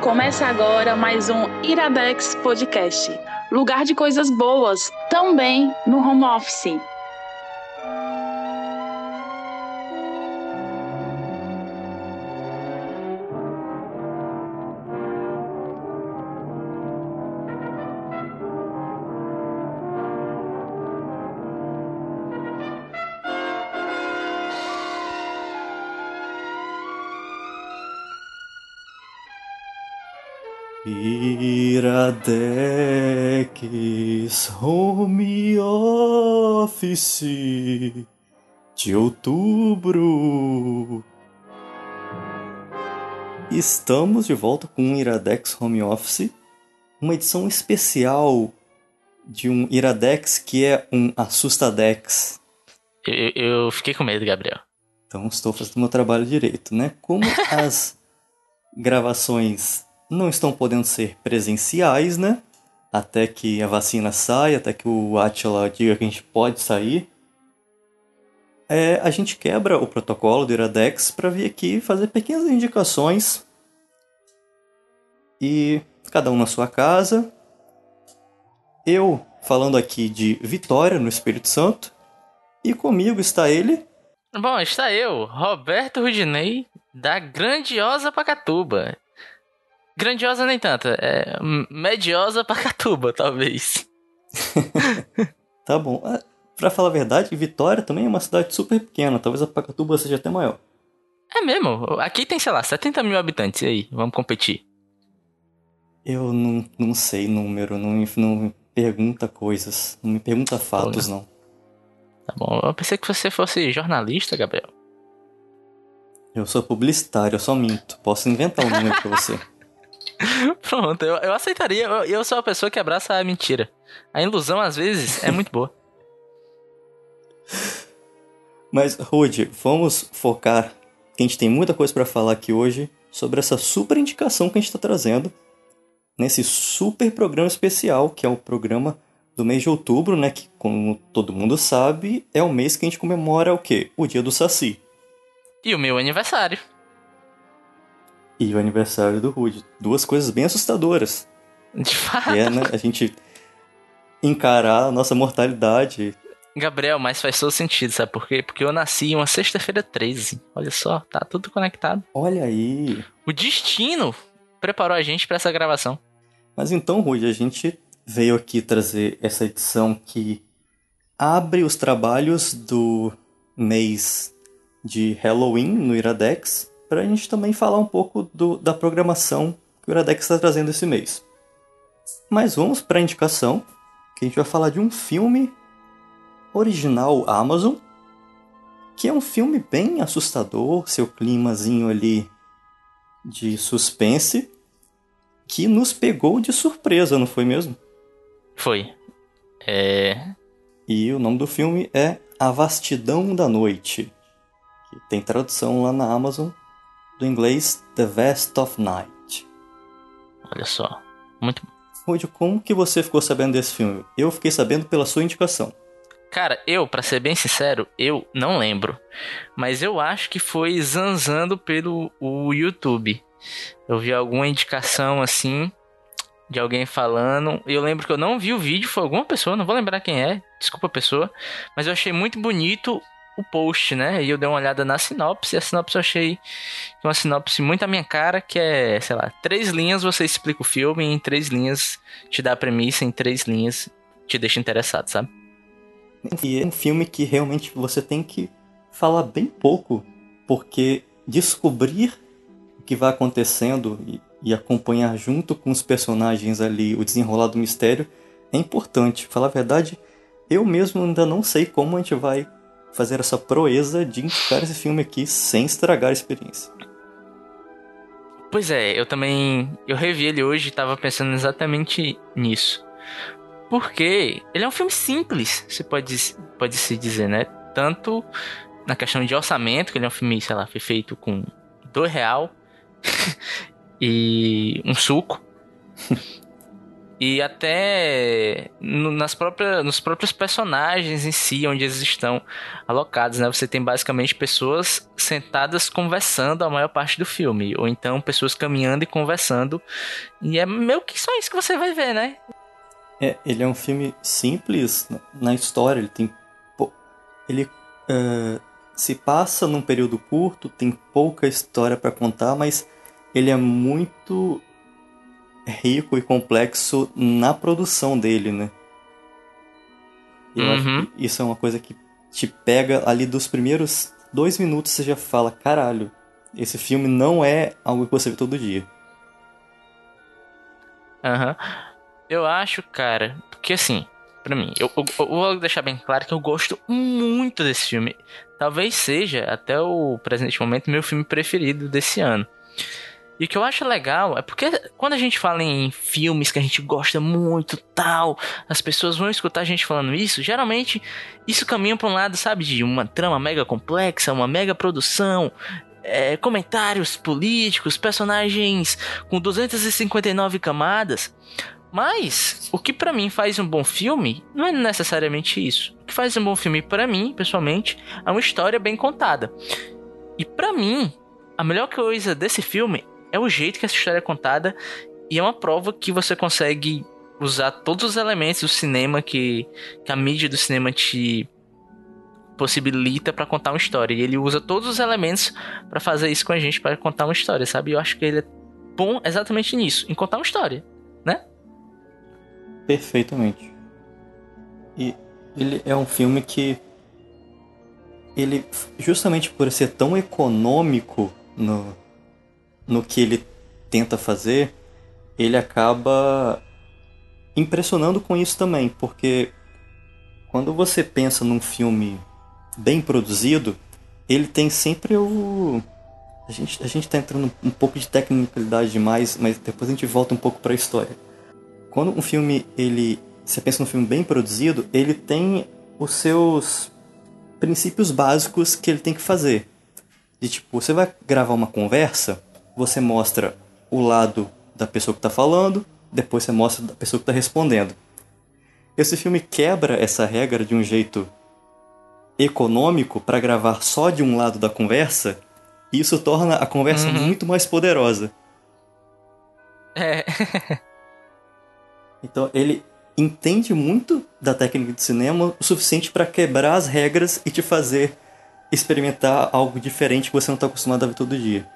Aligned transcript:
Começa 0.00 0.46
agora 0.46 0.96
mais 0.96 1.28
um 1.28 1.46
Iradex 1.62 2.34
Podcast. 2.36 3.12
Lugar 3.52 3.84
de 3.84 3.94
coisas 3.94 4.30
boas, 4.30 4.90
também 5.10 5.70
no 5.86 5.98
home 5.98 6.24
office. 6.24 6.80
Iradex 32.10 33.52
Home 34.60 35.56
Office 35.60 37.22
de 38.74 38.96
outubro. 38.96 41.04
Estamos 43.48 44.26
de 44.26 44.34
volta 44.34 44.66
com 44.66 44.82
um 44.82 44.96
Iradex 44.96 45.56
Home 45.60 45.80
Office, 45.84 46.32
uma 47.00 47.14
edição 47.14 47.46
especial 47.46 48.52
de 49.24 49.48
um 49.48 49.68
Iradex 49.70 50.40
que 50.40 50.64
é 50.64 50.88
um 50.92 51.12
Assustadex. 51.16 52.40
Eu, 53.06 53.30
eu 53.36 53.70
fiquei 53.70 53.94
com 53.94 54.02
medo, 54.02 54.26
Gabriel. 54.26 54.58
Então 55.06 55.28
estou 55.28 55.52
fazendo 55.52 55.78
meu 55.78 55.88
trabalho 55.88 56.26
direito, 56.26 56.74
né? 56.74 56.92
Como 57.00 57.22
as 57.52 57.96
gravações 58.76 59.88
não 60.10 60.28
estão 60.28 60.52
podendo 60.52 60.84
ser 60.84 61.16
presenciais, 61.22 62.18
né? 62.18 62.42
Até 62.92 63.28
que 63.28 63.62
a 63.62 63.68
vacina 63.68 64.10
saia, 64.10 64.58
até 64.58 64.72
que 64.72 64.88
o 64.88 65.16
Atila 65.16 65.70
diga 65.70 65.94
que 65.94 66.04
a 66.04 66.06
gente 66.08 66.22
pode 66.24 66.60
sair. 66.60 67.08
É, 68.68 69.00
a 69.02 69.10
gente 69.10 69.36
quebra 69.36 69.78
o 69.78 69.86
protocolo 69.86 70.44
do 70.44 70.52
Iradex 70.52 71.10
para 71.10 71.30
vir 71.30 71.46
aqui 71.46 71.80
fazer 71.80 72.08
pequenas 72.08 72.48
indicações. 72.48 73.46
E 75.40 75.80
cada 76.10 76.30
um 76.30 76.36
na 76.36 76.46
sua 76.46 76.66
casa. 76.66 77.32
Eu 78.84 79.24
falando 79.42 79.76
aqui 79.76 80.08
de 80.08 80.34
Vitória, 80.42 80.98
no 80.98 81.08
Espírito 81.08 81.48
Santo. 81.48 81.92
E 82.64 82.74
comigo 82.74 83.20
está 83.20 83.48
ele. 83.48 83.86
Bom, 84.34 84.58
está 84.60 84.92
eu, 84.92 85.24
Roberto 85.24 86.00
Rudinei, 86.00 86.66
da 86.94 87.18
grandiosa 87.18 88.12
Pacatuba. 88.12 88.96
Grandiosa 90.00 90.46
nem 90.46 90.58
tanto, 90.58 90.88
é 90.88 91.38
mediosa 91.70 92.42
pra 92.42 92.56
Catuba, 92.56 93.12
talvez. 93.12 93.86
tá 95.66 95.78
bom. 95.78 96.00
Ah, 96.02 96.18
pra 96.56 96.70
falar 96.70 96.88
a 96.88 96.92
verdade, 96.92 97.36
Vitória 97.36 97.82
também 97.82 98.06
é 98.06 98.08
uma 98.08 98.18
cidade 98.18 98.54
super 98.54 98.80
pequena. 98.80 99.18
Talvez 99.18 99.42
a 99.42 99.46
Pacatuba 99.46 99.98
seja 99.98 100.16
até 100.16 100.30
maior. 100.30 100.58
É 101.36 101.42
mesmo? 101.42 101.84
Aqui 102.00 102.24
tem, 102.24 102.38
sei 102.38 102.50
lá, 102.50 102.62
70 102.62 103.02
mil 103.02 103.18
habitantes. 103.18 103.60
E 103.60 103.66
aí, 103.66 103.88
vamos 103.92 104.14
competir? 104.14 104.64
Eu 106.02 106.32
não, 106.32 106.64
não 106.78 106.94
sei 106.94 107.28
número, 107.28 107.76
não, 107.76 107.90
não 108.16 108.36
me 108.36 108.54
pergunta 108.74 109.28
coisas. 109.28 109.98
Não 110.02 110.12
me 110.12 110.18
pergunta 110.18 110.58
fatos, 110.58 111.08
não. 111.08 111.28
Tá 112.26 112.32
bom. 112.38 112.58
Eu 112.62 112.72
pensei 112.72 112.96
que 112.96 113.06
você 113.06 113.30
fosse 113.30 113.70
jornalista, 113.70 114.34
Gabriel. 114.34 114.70
Eu 116.34 116.46
sou 116.46 116.62
publicitário, 116.62 117.36
eu 117.36 117.40
só 117.40 117.54
minto. 117.54 117.98
Posso 118.02 118.30
inventar 118.30 118.64
um 118.64 118.70
número 118.70 118.98
pra 119.02 119.10
você. 119.10 119.38
Pronto, 120.62 121.04
eu, 121.04 121.16
eu 121.16 121.32
aceitaria. 121.32 121.84
Eu, 121.84 122.04
eu 122.04 122.24
sou 122.24 122.38
a 122.38 122.42
pessoa 122.42 122.70
que 122.70 122.78
abraça 122.78 123.14
a 123.14 123.24
mentira. 123.24 123.70
A 124.12 124.22
ilusão, 124.22 124.60
às 124.60 124.76
vezes, 124.76 125.24
é 125.24 125.30
muito 125.30 125.50
boa. 125.50 125.72
Mas, 128.72 128.96
Rude, 128.96 129.50
vamos 129.62 130.08
focar, 130.12 130.72
que 131.16 131.22
a 131.22 131.26
gente 131.26 131.38
tem 131.38 131.48
muita 131.48 131.74
coisa 131.74 131.92
para 131.92 132.06
falar 132.06 132.32
aqui 132.32 132.52
hoje 132.52 132.88
sobre 133.10 133.40
essa 133.40 133.58
super 133.58 133.96
indicação 133.96 134.48
que 134.48 134.58
a 134.58 134.60
gente 134.60 134.68
está 134.68 134.78
trazendo 134.78 135.32
nesse 136.16 136.44
super 136.44 137.10
programa 137.10 137.48
especial, 137.48 138.10
que 138.10 138.24
é 138.24 138.28
o 138.28 138.36
programa 138.36 138.96
do 139.36 139.44
mês 139.44 139.62
de 139.62 139.68
outubro, 139.68 140.16
né? 140.16 140.30
Que, 140.30 140.48
como 140.56 141.00
todo 141.12 141.32
mundo 141.32 141.56
sabe, 141.56 142.24
é 142.32 142.42
o 142.42 142.52
mês 142.52 142.76
que 142.76 142.84
a 142.84 142.88
gente 142.88 142.98
comemora 142.98 143.52
o 143.52 143.58
quê? 143.58 143.90
O 143.96 144.06
dia 144.06 144.22
do 144.22 144.30
Saci. 144.30 144.80
E 145.64 145.74
o 145.74 145.78
meu 145.78 145.98
aniversário 145.98 146.58
e 148.40 148.54
o 148.54 148.58
aniversário 148.58 149.20
do 149.20 149.30
Rude. 149.30 149.62
Duas 149.78 150.06
coisas 150.06 150.30
bem 150.30 150.46
assustadoras. 150.46 151.28
De 151.74 151.94
fato. 151.94 152.30
é, 152.30 152.48
né, 152.48 152.62
a 152.72 152.76
gente 152.78 153.14
encarar 154.22 154.84
a 154.84 154.90
nossa 154.90 155.14
mortalidade. 155.14 156.16
Gabriel, 156.56 156.98
mas 156.98 157.20
faz 157.20 157.38
todo 157.38 157.50
sentido, 157.50 157.92
sabe 157.92 158.10
por 158.10 158.26
quê? 158.26 158.42
Porque 158.42 158.64
eu 158.64 158.72
nasci 158.72 159.12
em 159.12 159.16
uma 159.16 159.26
sexta-feira 159.26 159.82
13. 159.82 160.40
Olha 160.54 160.70
só, 160.70 161.00
tá 161.10 161.20
tudo 161.20 161.50
conectado. 161.50 162.02
Olha 162.14 162.44
aí. 162.44 163.04
O 163.26 163.32
destino 163.32 164.14
preparou 164.60 164.96
a 164.96 165.02
gente 165.02 165.26
para 165.28 165.36
essa 165.36 165.52
gravação. 165.52 165.98
Mas 166.56 166.72
então, 166.72 167.00
Rude, 167.00 167.26
a 167.26 167.32
gente 167.32 167.78
veio 168.04 168.34
aqui 168.34 168.60
trazer 168.60 169.18
essa 169.22 169.44
edição 169.44 169.94
que 169.94 170.42
abre 171.18 171.62
os 171.62 171.76
trabalhos 171.76 172.54
do 172.54 173.12
mês 173.56 174.34
de 174.82 175.12
Halloween 175.20 175.68
no 175.68 175.94
Iradex 175.94 176.69
para 176.90 177.02
a 177.02 177.04
gente 177.04 177.28
também 177.28 177.52
falar 177.52 177.78
um 177.78 177.86
pouco 177.86 178.28
do, 178.34 178.58
da 178.58 178.74
programação 178.74 179.56
que 179.80 179.88
o 179.88 179.92
Iradex 179.92 180.24
está 180.24 180.36
trazendo 180.36 180.70
esse 180.70 180.84
mês. 180.84 181.24
Mas 182.28 182.56
vamos 182.56 182.82
para 182.82 182.98
a 182.98 183.02
indicação, 183.02 183.62
que 184.16 184.24
a 184.24 184.28
gente 184.28 184.34
vai 184.34 184.44
falar 184.44 184.70
de 184.70 184.80
um 184.80 184.90
filme 184.90 185.52
original 186.52 187.30
Amazon, 187.30 187.76
que 188.96 189.06
é 189.06 189.12
um 189.12 189.20
filme 189.20 189.64
bem 189.70 190.00
assustador, 190.00 190.88
seu 190.88 191.06
climazinho 191.06 191.88
ali 191.88 192.28
de 193.24 193.56
suspense, 193.56 194.50
que 195.46 195.68
nos 195.68 195.92
pegou 195.92 196.40
de 196.40 196.52
surpresa, 196.52 197.16
não 197.16 197.26
foi 197.26 197.44
mesmo? 197.44 197.76
Foi. 198.56 198.92
É. 199.64 200.34
E 200.88 201.12
o 201.12 201.20
nome 201.20 201.38
do 201.38 201.46
filme 201.46 201.88
é 201.94 202.18
A 202.36 202.50
Vastidão 202.50 203.32
da 203.34 203.48
Noite, 203.48 204.12
que 204.90 205.00
tem 205.08 205.20
tradução 205.20 205.84
lá 205.84 205.92
na 205.92 206.12
Amazon 206.12 206.50
do 207.20 207.26
inglês 207.26 207.84
The 207.94 208.06
Vast 208.06 208.58
of 208.58 208.80
Night. 208.80 209.46
Olha 210.50 210.64
só, 210.64 211.00
muito 211.40 211.62
Rude, 212.06 212.26
como 212.26 212.60
que 212.60 212.74
você 212.74 213.02
ficou 213.02 213.20
sabendo 213.20 213.52
desse 213.52 213.74
filme? 213.74 214.04
Eu 214.16 214.30
fiquei 214.30 214.50
sabendo 214.50 214.86
pela 214.86 215.06
sua 215.06 215.22
indicação. 215.22 215.72
Cara, 216.32 216.60
eu, 216.66 216.86
para 216.86 217.02
ser 217.02 217.20
bem 217.20 217.34
sincero, 217.34 217.86
eu 217.98 218.26
não 218.34 218.58
lembro. 218.58 218.98
Mas 219.54 219.82
eu 219.82 220.00
acho 220.00 220.30
que 220.30 220.38
foi 220.38 220.80
zanzando 220.80 221.58
pelo 221.58 222.10
o 222.18 222.54
YouTube. 222.54 223.22
Eu 223.86 223.98
vi 223.98 224.12
alguma 224.12 224.46
indicação 224.48 225.20
assim 225.20 225.70
de 226.48 226.58
alguém 226.58 226.86
falando. 226.86 227.62
Eu 227.66 227.82
lembro 227.82 228.06
que 228.06 228.12
eu 228.12 228.18
não 228.18 228.38
vi 228.38 228.52
o 228.52 228.58
vídeo, 228.58 228.88
foi 228.88 229.02
alguma 229.02 229.24
pessoa, 229.24 229.56
não 229.56 229.66
vou 229.66 229.74
lembrar 229.74 230.00
quem 230.00 230.22
é, 230.22 230.42
desculpa 230.58 230.86
a 230.86 230.90
pessoa, 230.90 231.30
mas 231.76 231.86
eu 231.86 231.92
achei 231.92 232.12
muito 232.12 232.40
bonito 232.40 233.00
o 233.40 233.44
post, 233.44 233.94
né? 233.94 234.22
E 234.22 234.30
eu 234.30 234.38
dei 234.38 234.48
uma 234.48 234.58
olhada 234.58 234.84
na 234.84 234.98
sinopse, 234.98 235.56
e 235.56 235.58
a 235.58 235.60
sinopse 235.60 235.96
eu 235.96 236.00
achei 236.00 236.38
uma 237.04 237.14
sinopse 237.14 237.62
muito 237.62 237.82
a 237.82 237.86
minha 237.86 238.04
cara, 238.04 238.40
que 238.40 238.58
é, 238.58 239.00
sei 239.00 239.16
lá, 239.16 239.32
três 239.42 239.70
linhas 239.70 240.02
você 240.02 240.24
explica 240.24 240.62
o 240.62 240.64
filme, 240.64 241.04
em 241.04 241.18
três 241.18 241.48
linhas 241.48 241.98
te 242.28 242.42
dá 242.42 242.52
a 242.52 242.56
premissa, 242.56 243.04
em 243.04 243.10
três 243.10 243.42
linhas 243.42 243.88
te 244.26 244.38
deixa 244.38 244.60
interessado, 244.60 245.08
sabe? 245.08 245.28
E 246.42 246.60
é 246.60 246.66
um 246.66 246.70
filme 246.70 247.06
que 247.06 247.24
realmente 247.24 247.72
você 247.74 248.02
tem 248.02 248.22
que 248.22 248.48
falar 248.92 249.22
bem 249.22 249.46
pouco, 249.46 250.04
porque 250.46 251.02
descobrir 251.26 252.12
o 252.78 252.82
que 252.82 252.94
vai 252.94 253.10
acontecendo 253.10 253.98
e, 254.06 254.20
e 254.42 254.52
acompanhar 254.52 255.16
junto 255.16 255.54
com 255.54 255.70
os 255.70 255.82
personagens 255.82 256.60
ali 256.60 256.94
o 256.94 257.04
desenrolar 257.04 257.48
do 257.48 257.58
mistério 257.58 258.06
é 258.52 258.58
importante. 258.58 259.26
Falar 259.26 259.46
a 259.46 259.50
verdade, 259.50 259.98
eu 260.48 260.64
mesmo 260.64 261.02
ainda 261.02 261.24
não 261.24 261.42
sei 261.42 261.64
como 261.64 261.96
a 261.96 262.00
gente 262.00 262.14
vai 262.14 262.46
fazer 262.92 263.20
essa 263.20 263.38
proeza 263.38 264.04
de 264.04 264.24
indicar 264.24 264.62
esse 264.62 264.74
filme 264.74 265.02
aqui 265.02 265.26
sem 265.26 265.64
estragar 265.64 266.10
a 266.10 266.12
experiência. 266.12 266.72
Pois 268.50 268.70
é, 268.70 268.98
eu 268.98 269.06
também. 269.06 269.70
Eu 269.86 269.96
revi 269.96 270.26
ele 270.26 270.42
hoje 270.42 270.68
e 270.68 270.72
tava 270.72 270.96
pensando 270.96 271.32
exatamente 271.32 272.18
nisso. 272.34 272.84
Porque 273.68 274.42
ele 274.52 274.64
é 274.64 274.68
um 274.68 274.72
filme 274.72 274.90
simples, 274.90 275.64
você 275.68 275.84
pode, 275.84 276.34
pode 276.58 276.76
se 276.76 276.96
dizer, 276.96 277.28
né? 277.28 277.44
Tanto 277.72 278.24
na 278.86 278.96
questão 278.96 279.24
de 279.24 279.32
orçamento, 279.32 279.92
que 279.92 279.98
ele 279.98 280.04
é 280.04 280.08
um 280.08 280.10
filme, 280.10 280.40
sei 280.40 280.56
lá, 280.56 280.66
foi 280.66 280.80
feito 280.80 281.14
com 281.14 281.44
dois 281.92 282.10
real 282.10 282.50
e 284.00 284.82
um 284.84 284.94
suco. 284.94 285.40
E 287.20 287.42
até 287.42 288.70
nas 288.80 289.34
próprias, 289.34 289.84
nos 289.84 290.00
próprios 290.00 290.32
personagens 290.32 291.26
em 291.26 291.32
si, 291.32 291.66
onde 291.66 291.84
eles 291.84 292.00
estão 292.00 292.40
alocados, 292.88 293.38
né? 293.38 293.46
Você 293.46 293.68
tem 293.68 293.84
basicamente 293.84 294.34
pessoas 294.34 295.06
sentadas 295.18 295.90
conversando 295.90 296.64
a 296.64 296.70
maior 296.70 296.88
parte 296.88 297.18
do 297.18 297.26
filme. 297.26 297.74
Ou 297.76 297.86
então 297.86 298.22
pessoas 298.22 298.54
caminhando 298.54 299.02
e 299.04 299.06
conversando. 299.06 299.82
E 300.40 300.58
é 300.58 300.64
meio 300.64 301.02
que 301.02 301.20
só 301.20 301.36
isso 301.38 301.50
que 301.50 301.56
você 301.56 301.76
vai 301.76 301.92
ver, 301.92 302.14
né? 302.14 302.38
É, 303.20 303.36
ele 303.44 303.62
é 303.62 303.66
um 303.66 303.74
filme 303.74 304.14
simples 304.22 305.06
na 305.34 305.52
história. 305.52 306.00
Ele 306.00 306.08
tem. 306.08 306.32
Ele 307.46 307.64
uh, 307.64 308.58
se 308.96 309.14
passa 309.14 309.66
num 309.66 309.82
período 309.82 310.16
curto, 310.18 310.70
tem 310.70 310.90
pouca 311.12 311.46
história 311.46 311.98
para 311.98 312.10
contar, 312.10 312.54
mas 312.54 312.88
ele 313.34 313.50
é 313.50 313.56
muito 313.56 314.62
rico 315.70 316.18
e 316.18 316.22
complexo 316.22 317.10
na 317.14 317.54
produção 317.54 318.18
dele, 318.18 318.52
né? 318.52 318.70
Eu 320.54 320.64
uhum. 320.64 320.74
acho 320.74 321.06
que 321.06 321.24
isso 321.24 321.40
é 321.40 321.44
uma 321.44 321.56
coisa 321.56 321.78
que 321.78 321.96
te 322.30 322.46
pega 322.46 323.08
ali 323.08 323.26
dos 323.26 323.46
primeiros 323.46 324.12
dois 324.32 324.58
minutos, 324.58 324.92
você 324.92 325.02
já 325.02 325.16
fala, 325.16 325.50
caralho, 325.50 326.10
esse 326.56 326.78
filme 326.78 327.08
não 327.08 327.44
é 327.44 327.74
algo 327.84 328.06
que 328.06 328.12
você 328.12 328.30
vê 328.30 328.36
todo 328.36 328.58
dia. 328.58 328.86
Aham. 331.24 331.50
Uhum. 331.50 331.90
Eu 332.28 332.46
acho, 332.46 332.80
cara, 332.82 333.36
porque 333.50 333.72
assim, 333.72 334.06
para 334.44 334.54
mim, 334.54 334.72
eu, 334.78 334.90
eu, 334.96 335.04
eu, 335.18 335.26
vou 335.26 335.58
deixar 335.58 335.82
bem 335.82 335.96
claro 335.96 336.24
que 336.24 336.32
eu 336.32 336.38
gosto 336.38 336.78
muito 336.86 337.64
desse 337.64 337.88
filme. 337.88 338.16
Talvez 338.58 338.94
seja, 338.94 339.44
até 339.44 339.80
o 339.80 340.18
presente 340.22 340.60
momento, 340.60 340.90
meu 340.90 341.02
filme 341.02 341.24
preferido 341.24 341.88
desse 341.88 342.20
ano. 342.20 342.46
E 343.40 343.46
o 343.46 343.48
que 343.48 343.56
eu 343.56 343.64
acho 343.64 343.86
legal 343.86 344.36
é 344.36 344.42
porque 344.42 344.70
quando 344.98 345.14
a 345.14 345.18
gente 345.18 345.38
fala 345.38 345.62
em 345.62 345.90
filmes 345.90 346.52
que 346.52 346.58
a 346.58 346.62
gente 346.62 346.82
gosta 346.82 347.18
muito, 347.18 347.78
tal, 347.78 348.38
as 348.68 348.82
pessoas 348.82 349.16
vão 349.16 349.30
escutar 349.30 349.62
a 349.62 349.64
gente 349.64 349.86
falando 349.86 350.14
isso, 350.14 350.42
geralmente 350.42 351.00
isso 351.48 351.64
caminha 351.64 351.96
para 351.96 352.06
um 352.06 352.12
lado, 352.12 352.36
sabe, 352.36 352.66
de 352.66 352.84
uma 352.84 353.06
trama 353.06 353.40
mega 353.40 353.64
complexa, 353.64 354.30
uma 354.30 354.46
mega 354.46 354.74
produção, 354.74 355.50
é, 356.04 356.36
comentários 356.36 357.16
políticos, 357.16 357.96
personagens 357.96 358.98
com 359.30 359.40
259 359.40 360.58
camadas. 360.58 361.34
Mas 361.90 362.68
o 362.70 362.78
que 362.78 362.92
para 362.92 363.10
mim 363.10 363.30
faz 363.30 363.58
um 363.58 363.66
bom 363.66 363.82
filme 363.82 364.44
não 364.54 364.66
é 364.66 364.70
necessariamente 364.70 365.66
isso. 365.66 365.96
O 366.02 366.04
que 366.04 366.12
faz 366.12 366.36
um 366.36 366.44
bom 366.44 366.54
filme 366.54 366.82
para 366.82 367.06
mim, 367.06 367.32
pessoalmente, 367.34 367.96
é 368.24 368.30
uma 368.30 368.38
história 368.38 368.78
bem 368.78 368.96
contada. 368.96 369.50
E 370.38 370.44
para 370.44 370.74
mim, 370.74 371.10
a 371.56 371.64
melhor 371.64 371.88
coisa 371.88 372.34
desse 372.34 372.62
filme 372.62 373.04
é 373.32 373.38
o 373.38 373.48
jeito 373.48 373.78
que 373.78 373.86
essa 373.86 373.94
história 373.94 374.18
é 374.18 374.22
contada 374.22 374.74
e 375.30 375.38
é 375.38 375.42
uma 375.42 375.52
prova 375.52 375.92
que 375.92 376.10
você 376.10 376.34
consegue 376.34 377.04
usar 377.40 377.70
todos 377.70 378.04
os 378.04 378.16
elementos 378.16 378.60
do 378.60 378.68
cinema 378.68 379.22
que, 379.22 379.66
que 380.04 380.12
a 380.12 380.16
mídia 380.16 380.48
do 380.48 380.56
cinema 380.56 380.92
te 380.92 381.48
possibilita 382.58 383.32
para 383.32 383.46
contar 383.46 383.70
uma 383.72 383.78
história. 383.78 384.12
E 384.12 384.20
ele 384.20 384.36
usa 384.36 384.60
todos 384.60 384.86
os 384.86 384.98
elementos 384.98 385.52
para 385.88 385.98
fazer 385.98 386.28
isso 386.28 386.44
com 386.44 386.52
a 386.52 386.58
gente, 386.58 386.80
para 386.80 386.96
contar 386.96 387.24
uma 387.24 387.32
história, 387.32 387.64
sabe? 387.64 387.92
Eu 387.92 387.98
acho 387.98 388.18
que 388.18 388.24
ele 388.24 388.40
é 388.40 388.44
bom 388.94 389.20
exatamente 389.24 389.74
nisso, 389.74 390.04
em 390.10 390.14
contar 390.14 390.36
uma 390.36 390.42
história, 390.42 390.84
né? 391.24 391.42
Perfeitamente. 392.86 393.72
E 394.98 395.14
ele 395.56 395.80
é 395.86 395.96
um 395.96 396.04
filme 396.04 396.42
que 396.42 396.76
ele 398.36 398.64
justamente 398.98 399.50
por 399.50 399.70
ser 399.72 399.88
tão 399.92 400.16
econômico 400.16 401.32
no, 401.56 401.96
no 402.90 403.02
que 403.02 403.20
ele 403.20 403.46
tenta 403.88 404.18
fazer, 404.18 404.74
ele 405.38 405.56
acaba 405.56 406.62
impressionando 407.56 408.20
com 408.20 408.36
isso 408.36 408.58
também, 408.58 408.88
porque 408.88 409.50
quando 410.48 410.74
você 410.74 411.02
pensa 411.02 411.44
num 411.44 411.60
filme 411.60 412.20
bem 412.76 413.00
produzido, 413.00 413.76
ele 414.28 414.46
tem 414.46 414.68
sempre 414.68 415.16
o. 415.16 415.82
A 416.48 416.52
gente, 416.52 416.82
a 416.82 416.86
gente 416.86 417.08
tá 417.08 417.18
entrando 417.18 417.50
um 417.62 417.70
pouco 417.70 417.98
de 417.98 418.08
tecnicalidade 418.08 418.90
demais, 418.90 419.36
mas 419.38 419.58
depois 419.58 419.88
a 419.88 419.92
gente 419.92 420.06
volta 420.06 420.34
um 420.34 420.36
pouco 420.36 420.60
para 420.60 420.72
a 420.72 420.74
história. 420.74 421.16
Quando 421.90 422.16
um 422.16 422.22
filme, 422.22 422.66
ele. 422.76 423.18
Você 423.44 423.60
pensa 423.60 423.82
num 423.82 423.88
filme 423.88 424.06
bem 424.06 424.22
produzido, 424.22 424.86
ele 424.92 425.14
tem 425.14 425.66
os 425.98 426.12
seus 426.12 426.90
princípios 427.58 428.10
básicos 428.10 428.76
que 428.76 428.90
ele 428.90 429.00
tem 429.00 429.14
que 429.14 429.20
fazer. 429.20 429.68
De 430.40 430.48
tipo, 430.48 430.80
você 430.80 430.92
vai 430.92 431.12
gravar 431.26 431.54
uma 431.54 431.66
conversa, 431.66 432.42
você 432.76 433.00
mostra 433.00 433.56
o 433.90 434.00
lado 434.00 434.50
da 434.74 434.86
pessoa 434.86 435.14
que 435.14 435.18
está 435.18 435.30
falando, 435.30 435.84
depois 436.12 436.44
você 436.44 436.52
mostra 436.52 436.84
da 436.84 436.94
pessoa 436.94 437.18
que 437.18 437.22
está 437.22 437.32
respondendo. 437.32 437.94
Esse 438.96 439.16
filme 439.16 439.40
quebra 439.40 439.94
essa 440.02 440.26
regra 440.26 440.64
de 440.64 440.74
um 440.74 440.82
jeito 440.82 441.28
econômico 442.38 443.20
para 443.20 443.40
gravar 443.40 443.82
só 443.82 444.10
de 444.10 444.22
um 444.22 444.36
lado 444.36 444.58
da 444.58 444.68
conversa, 444.68 445.38
e 445.92 446.00
isso 446.00 446.18
torna 446.18 446.56
a 446.56 446.66
conversa 446.66 447.08
uhum. 447.08 447.26
muito 447.26 447.44
mais 447.44 447.66
poderosa. 447.66 448.30
É. 449.94 450.24
então 452.22 452.50
ele 452.54 452.82
entende 453.16 453.74
muito 453.74 454.24
da 454.40 454.54
técnica 454.54 454.92
de 454.92 455.02
cinema 455.02 455.54
o 455.58 455.64
suficiente 455.64 456.10
para 456.10 456.24
quebrar 456.24 456.74
as 456.74 456.86
regras 456.86 457.40
e 457.44 457.50
te 457.50 457.60
fazer 457.60 458.16
experimentar 458.72 459.50
algo 459.52 459.80
diferente 459.80 460.30
que 460.30 460.36
você 460.36 460.50
não 460.50 460.54
está 460.54 460.66
acostumado 460.66 461.04
a 461.04 461.08
ver 461.08 461.14
todo 461.14 461.36
dia. 461.36 461.66